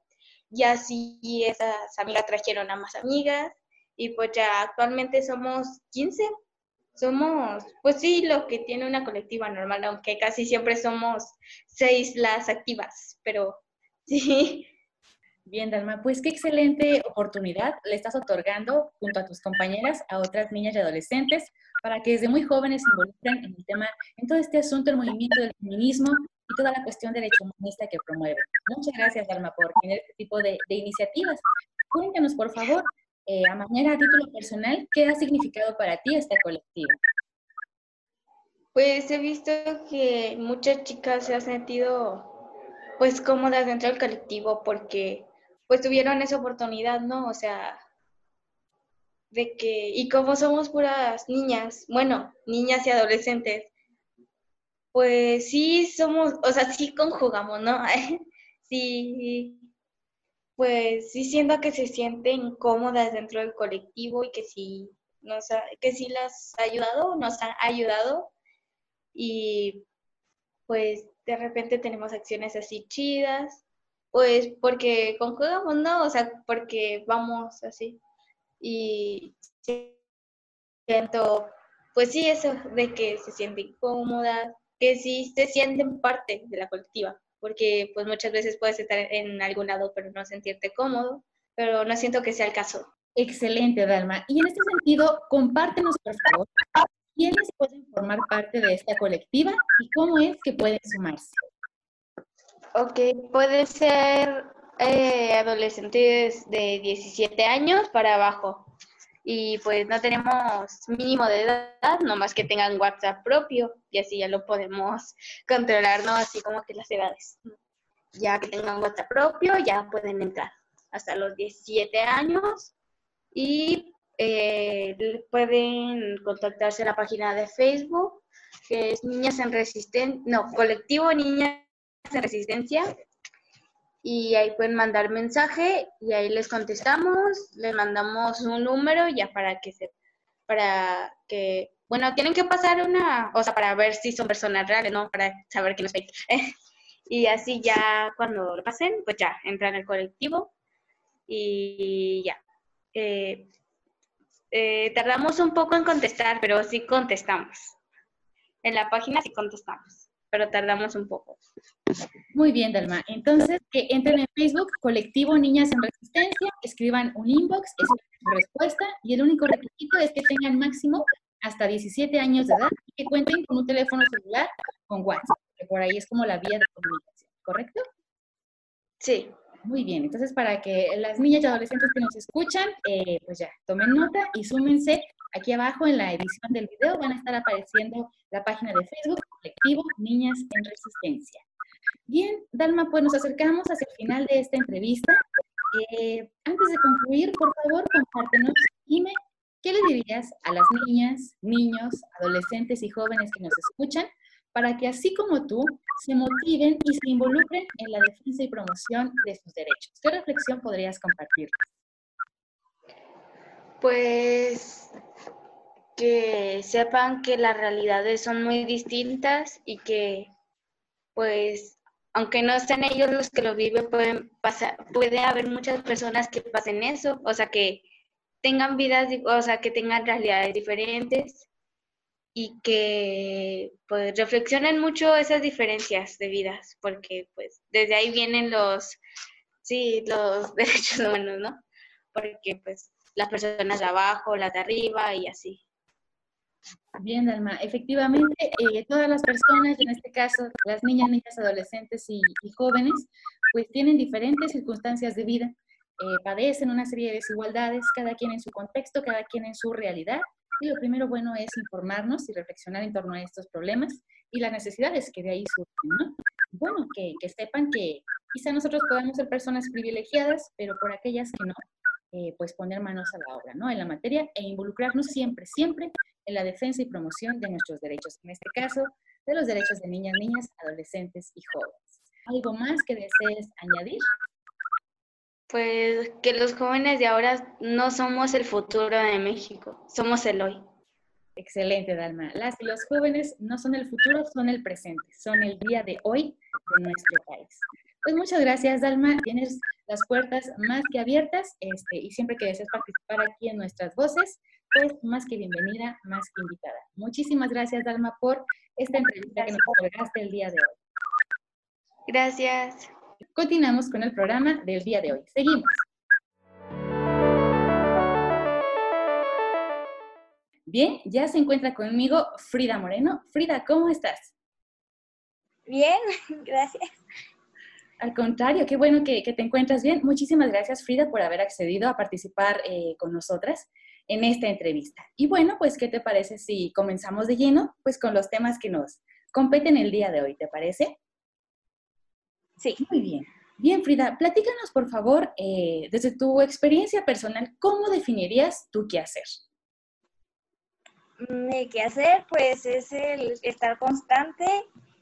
[0.49, 3.51] Y así esas amigas trajeron a más amigas.
[3.95, 6.23] Y pues ya actualmente somos 15.
[6.95, 11.23] Somos, pues sí, lo que tiene una colectiva normal, aunque casi siempre somos
[11.67, 13.55] seis las activas, pero
[14.07, 14.65] sí,
[15.49, 20.51] Bien, Dalma, pues qué excelente oportunidad le estás otorgando junto a tus compañeras a otras
[20.51, 21.45] niñas y adolescentes
[21.81, 23.87] para que desde muy jóvenes se involucren en el tema,
[24.17, 27.97] en todo este asunto del movimiento del feminismo y toda la cuestión derecho humanista que
[28.05, 28.35] promueve.
[28.75, 31.39] Muchas gracias, Dalma, por tener este tipo de, iniciativas.
[31.89, 32.83] Cuéntanos, por favor,
[33.25, 36.93] eh, a manera, a título personal, ¿qué ha significado para ti esta colectiva?
[38.73, 39.51] Pues he visto
[39.89, 42.33] que muchas chicas se han sentido
[42.99, 45.27] pues cómodas dentro del colectivo porque
[45.67, 47.27] pues tuvieron esa oportunidad, ¿no?
[47.27, 47.79] O sea,
[49.29, 53.65] de que, y como somos puras niñas, bueno, niñas y adolescentes,
[54.91, 57.77] pues sí somos, o sea, sí conjugamos, ¿no?
[58.63, 59.59] sí,
[60.55, 64.89] pues sí siento que se sienten cómodas dentro del colectivo y que sí,
[65.21, 68.31] nos ha, que sí las ha ayudado, nos ha ayudado
[69.13, 69.85] y
[70.65, 73.66] pues de repente tenemos acciones así chidas,
[74.11, 76.03] pues porque conjugamos, ¿no?
[76.03, 77.99] O sea, porque vamos así
[78.59, 79.35] y
[80.87, 81.49] siento,
[81.93, 86.69] pues sí, eso de que se sienten cómodas, que sí se sienten parte de la
[86.69, 91.23] colectiva, porque pues muchas veces puedes estar en algún lado pero no sentirte cómodo,
[91.55, 92.87] pero no siento que sea el caso.
[93.15, 94.23] Excelente, Dalma.
[94.27, 96.47] Y en este sentido, compártenos, por favor,
[97.15, 101.33] quiénes pueden formar parte de esta colectiva y cómo es que pueden sumarse.
[102.73, 102.99] Ok,
[103.31, 104.45] puede ser
[104.79, 108.65] eh, adolescentes de 17 años para abajo.
[109.23, 114.27] Y pues no tenemos mínimo de edad, nomás que tengan WhatsApp propio y así ya
[114.27, 115.15] lo podemos
[115.47, 116.13] controlar, ¿no?
[116.15, 117.39] Así como que las edades.
[118.13, 120.51] Ya que tengan WhatsApp propio, ya pueden entrar
[120.91, 122.73] hasta los 17 años
[123.33, 124.95] y eh,
[125.29, 128.23] pueden contactarse a la página de Facebook,
[128.67, 131.66] que es Niñas en Resistencia, no, Colectivo Niñas
[132.15, 132.83] en Resistencia,
[134.03, 139.59] y ahí pueden mandar mensaje y ahí les contestamos, les mandamos un número ya para
[139.59, 139.91] que se,
[140.45, 144.91] para que, bueno, tienen que pasar una, o sea, para ver si son personas reales,
[144.91, 145.09] ¿no?
[145.09, 146.13] Para saber que no es fake.
[147.05, 150.53] y así ya cuando lo pasen, pues ya entran al colectivo
[151.27, 152.41] y ya.
[152.93, 153.49] Eh,
[154.51, 157.57] eh, tardamos un poco en contestar, pero sí contestamos.
[158.63, 161.37] En la página sí contestamos, pero tardamos un poco.
[162.33, 163.03] Muy bien, Dalma.
[163.07, 168.85] Entonces, que entren en Facebook, Colectivo Niñas en Resistencia, escriban un inbox, es su respuesta,
[169.03, 171.05] y el único requisito es que tengan máximo
[171.41, 174.47] hasta 17 años de edad y que cuenten con un teléfono celular
[174.87, 177.81] con WhatsApp, que por ahí es como la vía de comunicación, ¿correcto?
[178.99, 179.31] Sí.
[179.63, 183.49] Muy bien, entonces para que las niñas y adolescentes que nos escuchan, eh, pues ya,
[183.65, 185.03] tomen nota y súmense.
[185.35, 189.19] Aquí abajo en la edición del video van a estar apareciendo la página de Facebook,
[189.41, 191.41] Colectivo Niñas en Resistencia.
[192.05, 195.13] Bien, Dalma, pues nos acercamos hacia el final de esta entrevista.
[195.91, 198.53] Eh, antes de concluir, por favor, compártenos,
[198.85, 199.11] dime,
[199.61, 204.05] ¿qué le dirías a las niñas, niños, adolescentes y jóvenes que nos escuchan
[204.53, 205.63] para que así como tú
[206.03, 209.93] se motiven y se involucren en la defensa y promoción de sus derechos.
[210.01, 211.49] ¿Qué reflexión podrías compartir?
[213.81, 214.91] Pues
[215.97, 220.27] que sepan que las realidades son muy distintas y que
[221.13, 221.77] pues
[222.13, 226.41] aunque no sean ellos los que lo viven, pueden pasar, puede haber muchas personas que
[226.41, 227.83] pasen eso, o sea que
[228.41, 231.47] tengan vidas, o sea que tengan realidades diferentes
[232.33, 238.97] y que pues reflexionen mucho esas diferencias de vidas, porque pues desde ahí vienen los,
[239.61, 241.63] sí, los derechos humanos, ¿no?
[242.13, 245.66] Porque pues las personas de abajo, las de arriba y así.
[247.01, 247.55] Bien, Dalma.
[247.57, 252.21] Efectivamente, eh, todas las personas, en este caso las niñas, niñas, adolescentes y,
[252.55, 252.93] jóvenes,
[253.53, 258.41] pues tienen diferentes circunstancias de vida, eh, padecen una serie de desigualdades, cada quien en
[258.41, 260.21] su contexto, cada quien en su realidad,
[260.59, 263.93] y lo primero bueno es informarnos y reflexionar en torno a estos problemas
[264.31, 266.15] y las necesidades que de ahí surgen, ¿no?
[266.51, 268.01] Bueno, que, que sepan que
[268.33, 271.53] quizá nosotros podamos ser personas privilegiadas, pero por aquellas que no,
[272.17, 273.69] eh, pues poner manos a la obra, ¿no?
[273.69, 275.91] En la materia e involucrarnos siempre, siempre
[276.25, 278.81] en la defensa y promoción de nuestros derechos, en este caso,
[279.27, 282.01] de los derechos de niñas, niñas, adolescentes y jóvenes.
[282.25, 283.99] ¿Algo más que desees añadir?
[285.47, 290.59] Pues que los jóvenes de ahora no somos el futuro de México, somos el hoy.
[291.35, 292.31] Excelente, Dalma.
[292.33, 295.99] Las y los jóvenes no son el futuro, son el presente, son el día de
[296.01, 296.35] hoy
[296.77, 297.59] de nuestro país.
[298.01, 299.17] Pues muchas gracias, Dalma.
[299.23, 303.95] Tienes las puertas más que abiertas este, y siempre que desees participar aquí en nuestras
[303.95, 304.39] voces,
[304.73, 306.79] pues más que bienvenida, más que invitada.
[306.95, 310.75] Muchísimas gracias, Dalma, por esta entrevista que nos otorgaste el día de hoy.
[312.07, 312.89] Gracias.
[313.33, 315.21] Continuamos con el programa del día de hoy.
[315.33, 315.63] Seguimos.
[320.65, 323.23] Bien, ya se encuentra conmigo Frida Moreno.
[323.31, 324.33] Frida, ¿cómo estás?
[325.65, 325.99] Bien,
[326.45, 326.91] gracias.
[327.99, 330.01] Al contrario, qué bueno que, te encuentras bien.
[330.03, 333.69] Muchísimas gracias, Frida, por haber accedido a participar eh, con nosotras
[334.07, 335.03] en esta entrevista.
[335.15, 338.69] Y bueno, pues, ¿qué te parece si comenzamos de lleno, pues, con los temas que
[338.69, 339.01] nos
[339.33, 340.37] competen el día de hoy?
[340.37, 340.99] ¿Te parece?
[342.57, 342.75] Sí.
[342.89, 343.25] Muy bien.
[343.59, 349.23] Bien, Frida, platícanos, por favor, eh, desde tu experiencia personal, ¿cómo definirías tu qué hacer?
[351.29, 354.45] Mi qué hacer, pues, es el estar constante,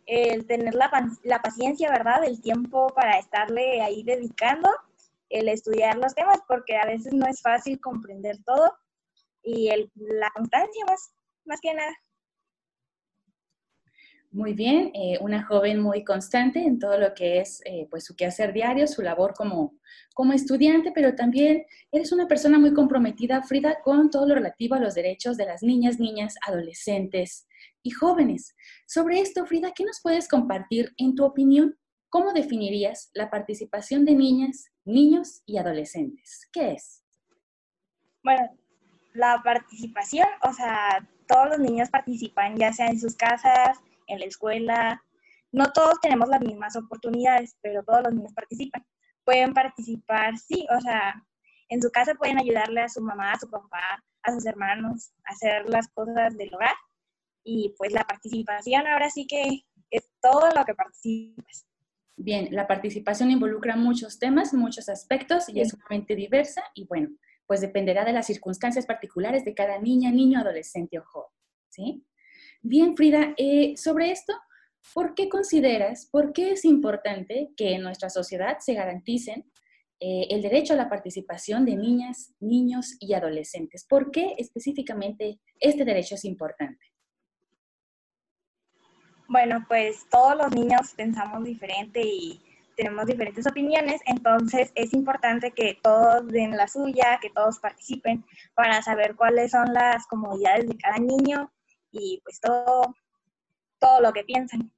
[0.05, 0.89] el tener la,
[1.23, 2.23] la paciencia, ¿verdad?
[2.23, 4.69] El tiempo para estarle ahí dedicando
[5.29, 8.77] el estudiar los temas porque a veces no es fácil comprender todo
[9.43, 11.13] y el, la constancia más,
[11.45, 11.91] más que nada.
[14.35, 18.17] Muy bien, eh, una joven muy constante en todo lo que es eh, pues su
[18.17, 19.79] quehacer diario, su labor como,
[20.13, 24.79] como estudiante, pero también eres una persona muy comprometida, Frida, con todo lo relativo a
[24.81, 27.47] los derechos de las niñas, niñas, adolescentes
[27.81, 28.53] y jóvenes.
[28.85, 31.79] Sobre esto, Frida, ¿qué nos puedes compartir en tu opinión?
[32.09, 36.49] ¿Cómo definirías la participación de niñas, niños y adolescentes?
[36.51, 37.05] ¿Qué es?
[38.21, 38.49] Bueno,
[39.13, 44.25] la participación, o sea, todos los niños participan, ya sea en sus casas, en la
[44.25, 45.03] escuela.
[45.51, 48.85] No todos tenemos las mismas oportunidades, pero todos los niños participan.
[49.23, 51.15] Pueden participar, sí, o sea,
[51.69, 55.33] en su casa pueden ayudarle a su mamá, a su papá, a sus hermanos a
[55.33, 56.75] hacer las cosas del hogar.
[57.43, 61.67] Y pues la participación ahora sí que es todo lo que participas.
[62.17, 67.09] Bien, la participación involucra muchos temas, muchos aspectos y es sumamente diversa y bueno,
[67.45, 71.31] pues dependerá de las circunstancias particulares de cada niña, niño, adolescente o joven,
[71.69, 72.05] ¿sí?
[72.67, 74.33] Bien, Frida, eh, sobre esto,
[74.95, 79.45] ¿por qué consideras, por qué es importante que en nuestra sociedad se garanticen
[79.99, 83.85] eh, el derecho a la participación de niñas, niños y adolescentes?
[83.87, 86.83] ¿Por qué específicamente este derecho es importante?
[89.27, 92.41] Bueno, pues todos los niños pensamos diferente y
[92.75, 98.81] tenemos diferentes opiniones, entonces es importante que todos den la suya, que todos participen para
[98.81, 101.51] saber cuáles son las comodidades de cada niño
[101.95, 102.95] y pues todo,
[103.79, 104.71] todo lo que piensan.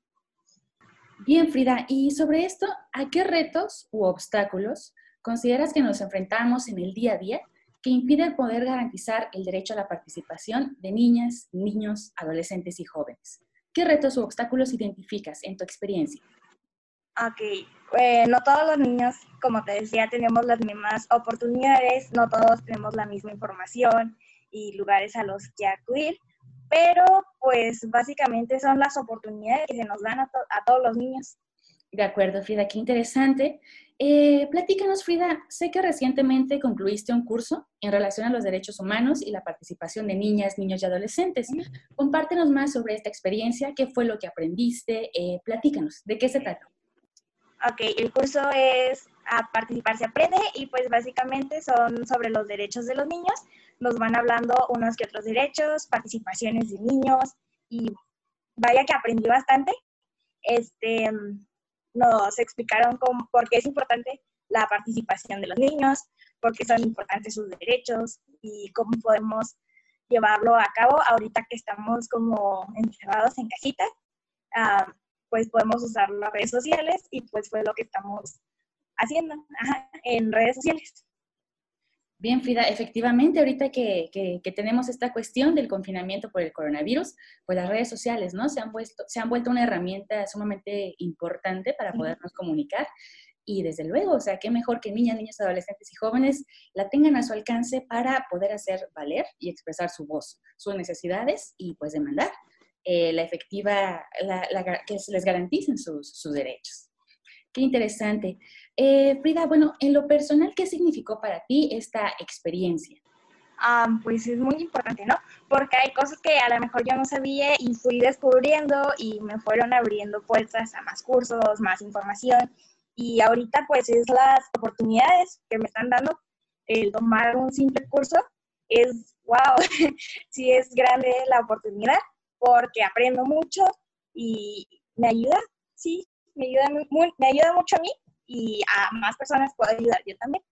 [1.25, 6.79] Bien, Frida, y sobre esto, ¿a qué retos u obstáculos consideras que nos enfrentamos en
[6.79, 7.41] el día a día
[7.81, 13.39] que impiden poder garantizar el derecho a la participación de niñas, niños, adolescentes y jóvenes?
[13.73, 16.21] ¿Qué retos u obstáculos identificas en tu experiencia?
[17.19, 17.41] Ok,
[17.97, 22.95] eh, no todos los niños, como te decía, tenemos las mismas oportunidades, no todos tenemos
[22.95, 24.17] la misma información
[24.51, 26.19] y lugares a los que acudir
[26.69, 27.03] pero
[27.39, 30.29] pues básicamente son las oportunidades que se nos dan a,
[30.65, 31.37] todos los niños.
[31.91, 33.61] De acuerdo, Frida, qué interesante.
[33.97, 39.21] Eh, platícanos, Frida, sé que recientemente concluiste un curso en relación a los derechos humanos
[39.21, 41.47] y la participación de niñas, niños y adolescentes.
[41.95, 46.41] Compártenos más sobre esta experiencia, qué fue lo que aprendiste, eh, platícanos, ¿de qué se
[46.41, 46.69] trata?
[47.67, 52.85] Ok, el curso es a participar se aprende y pues básicamente son sobre los derechos
[52.85, 53.33] de los niños.
[53.79, 57.35] Nos van hablando unos que otros derechos, participaciones de niños
[57.69, 57.93] y
[58.55, 59.71] vaya que aprendí bastante.
[60.41, 61.11] Este,
[61.93, 65.99] nos explicaron cómo, por qué es importante la participación de los niños,
[66.39, 69.57] por qué son importantes sus derechos y cómo podemos
[70.09, 73.89] llevarlo a cabo ahorita que estamos como encerrados en casitas.
[74.55, 74.91] Ah,
[75.29, 78.39] pues podemos usar las redes sociales y pues fue lo que estamos
[78.97, 79.35] haciendo
[80.03, 81.06] en redes sociales.
[82.19, 87.13] Bien, Frida, efectivamente, ahorita que, que, tenemos esta cuestión del confinamiento por el coronavirus,
[87.45, 88.49] pues las redes sociales, ¿no?
[88.49, 92.87] Se han, vuelto, se han vuelto una herramienta sumamente importante para podernos comunicar.
[93.45, 96.43] Y desde luego, o sea, qué mejor que niñas, niños, adolescentes y jóvenes
[96.73, 101.53] la tengan a su alcance para poder hacer valer y expresar su voz, sus necesidades
[101.55, 102.31] y pues demandar
[102.83, 104.05] eh, la efectiva,
[104.87, 106.89] que les garanticen sus, sus, derechos.
[107.53, 108.37] Qué interesante.
[108.79, 113.01] Eh, Frida, bueno, en lo personal, ¿qué significó para ti esta experiencia?
[114.03, 115.15] pues es muy importante, ¿no?
[115.49, 119.39] Porque hay cosas que a lo mejor yo no sabía y fui descubriendo y me
[119.39, 122.53] fueron abriendo puertas a más cursos, más información.
[122.95, 126.19] Y ahorita pues es las oportunidades que me están dando
[126.67, 128.17] el tomar un simple curso.
[128.69, 129.55] Es, wow,
[130.29, 131.97] sí es grande la oportunidad
[132.37, 133.63] porque aprendo mucho
[134.13, 135.39] y me ayuda,
[135.73, 136.69] sí, me ayuda,
[137.17, 137.89] me ayuda mucho a mí
[138.27, 140.43] y a más personas puedo ayudar yo también.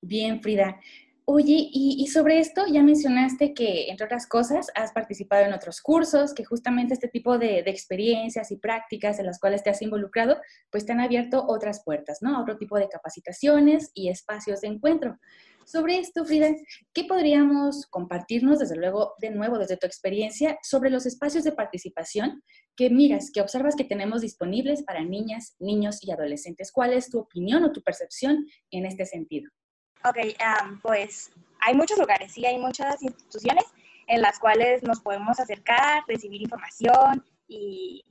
[0.00, 0.80] Bien, Frida.
[1.24, 6.34] Oye, y, sobre esto ya mencionaste que, entre otras cosas, has participado en otros cursos,
[6.34, 10.38] que justamente este tipo de, experiencias y prácticas en las cuales te has involucrado,
[10.70, 12.40] pues te han abierto otras puertas, ¿no?
[12.42, 15.18] Otro tipo de capacitaciones y espacios de encuentro.
[15.64, 16.48] Sobre esto, Frida,
[16.92, 22.42] ¿qué podríamos compartirnos, desde luego, de nuevo, desde tu experiencia, sobre los espacios de participación
[22.76, 26.72] que miras, que observas que tenemos disponibles para niñas, niños y adolescentes?
[26.72, 29.50] ¿Cuál es tu opinión o tu percepción en este sentido?
[30.04, 30.18] Ok,
[30.82, 33.64] pues hay muchos lugares, sí, hay muchas instituciones
[34.08, 38.04] en las cuales nos podemos acercar, recibir información y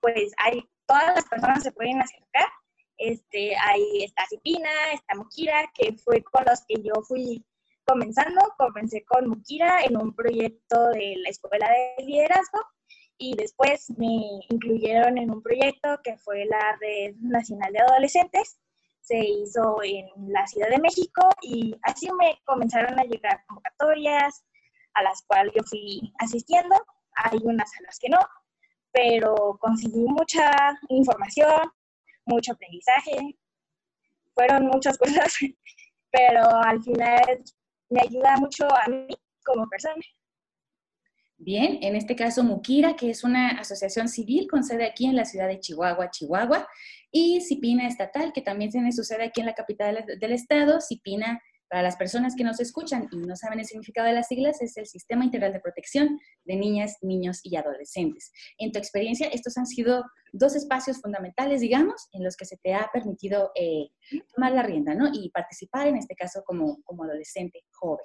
[0.00, 2.46] pues hay, todas las personas se pueden acercar.
[3.02, 7.44] Este, ahí está Cipina, está Mukira, que fue con los que yo fui
[7.84, 8.40] comenzando.
[8.56, 12.60] Comencé con Mukira en un proyecto de la Escuela de Liderazgo
[13.18, 18.58] y después me incluyeron en un proyecto que fue la Red Nacional de Adolescentes
[19.02, 24.44] se hizo en la Ciudad de México y así me comenzaron a llegar convocatorias
[24.94, 26.76] a las cuales yo fui asistiendo.
[27.16, 28.20] Hay unas a las que no,
[28.92, 31.72] pero conseguí mucha información,
[32.24, 33.36] mucho aprendizaje.
[34.34, 35.36] Fueron muchas cosas,
[36.10, 37.42] pero al final
[37.90, 39.14] me ayuda mucho a mí
[39.44, 40.02] como persona.
[41.44, 45.24] Bien, en este caso Mukira, que es una asociación civil con sede aquí en la
[45.24, 46.68] ciudad de Chihuahua, Chihuahua,
[47.10, 50.80] y Cipina Estatal, que también tiene su sede aquí en la capital del estado.
[50.80, 51.42] Cipina,
[51.72, 54.76] para las personas que nos escuchan y no saben el significado de las siglas, es
[54.76, 58.30] el Sistema Integral de Protección de Niñas, Niños y Adolescentes.
[58.58, 60.04] En tu experiencia, estos han sido
[60.34, 63.88] dos espacios fundamentales, digamos, en los que se te ha permitido eh,
[64.34, 65.08] tomar la rienda, ¿no?
[65.14, 68.04] Y participar, en este caso, como, como adolescente joven.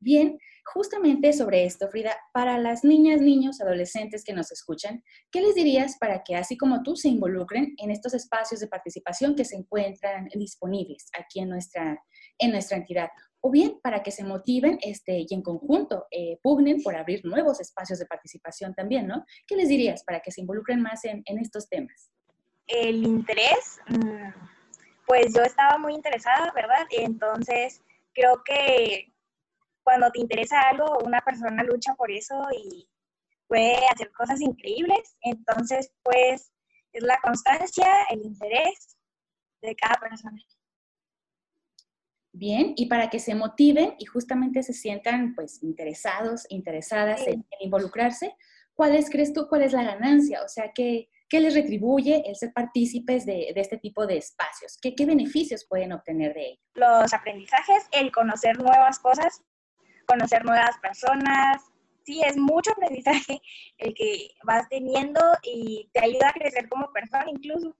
[0.00, 5.54] Bien, justamente sobre esto, Frida, para las niñas, niños, adolescentes que nos escuchan, ¿qué les
[5.54, 9.56] dirías para que así como tú se involucren en estos espacios de participación que se
[9.56, 11.98] encuentran disponibles aquí en nuestra,
[12.38, 13.10] en nuestra entidad?
[13.40, 17.60] O bien para que se motiven este, y en conjunto eh, pugnen por abrir nuevos
[17.60, 19.24] espacios de participación también, ¿no?
[19.46, 22.10] ¿Qué les dirías para que se involucren más en, en estos temas?
[22.66, 24.30] El interés, mm,
[25.06, 26.86] pues yo estaba muy interesada, ¿verdad?
[26.90, 27.82] Entonces
[28.14, 29.12] creo que
[29.82, 32.88] cuando te interesa algo, una persona lucha por eso y
[33.46, 35.16] puede hacer cosas increíbles.
[35.20, 36.52] Entonces, pues,
[36.92, 38.96] es la constancia, el interés
[39.62, 40.40] de cada persona.
[42.36, 48.34] Bien, y para que se motiven y justamente se sientan pues interesados, interesadas en, involucrarse,
[48.74, 50.42] ¿cuál es, crees tú, cuál es la ganancia?
[50.42, 54.76] O sea, ¿qué, qué les retribuye el ser partícipes de, de este tipo de espacios?
[54.82, 56.60] ¿Qué, ¿Qué beneficios pueden obtener de ello?
[56.74, 59.40] Los aprendizajes, el conocer nuevas cosas,
[60.08, 61.62] conocer nuevas personas.
[62.02, 63.40] Sí, es mucho aprendizaje
[63.78, 67.76] el que vas teniendo y te ayuda a crecer como persona incluso.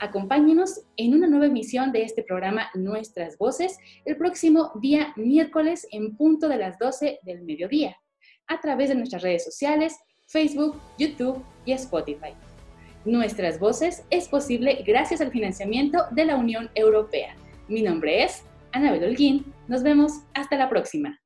[0.00, 6.16] Acompáñenos en una nueva emisión de este programa Nuestras Voces el próximo día miércoles en
[6.16, 7.96] punto de las 12 del mediodía,
[8.46, 12.32] a través de nuestras redes sociales, Facebook, YouTube y Spotify.
[13.04, 17.34] Nuestras Voces es posible gracias al financiamiento de la Unión Europea.
[17.66, 19.52] Mi nombre es Anabel Holguín.
[19.66, 21.18] Nos vemos hasta la próxima.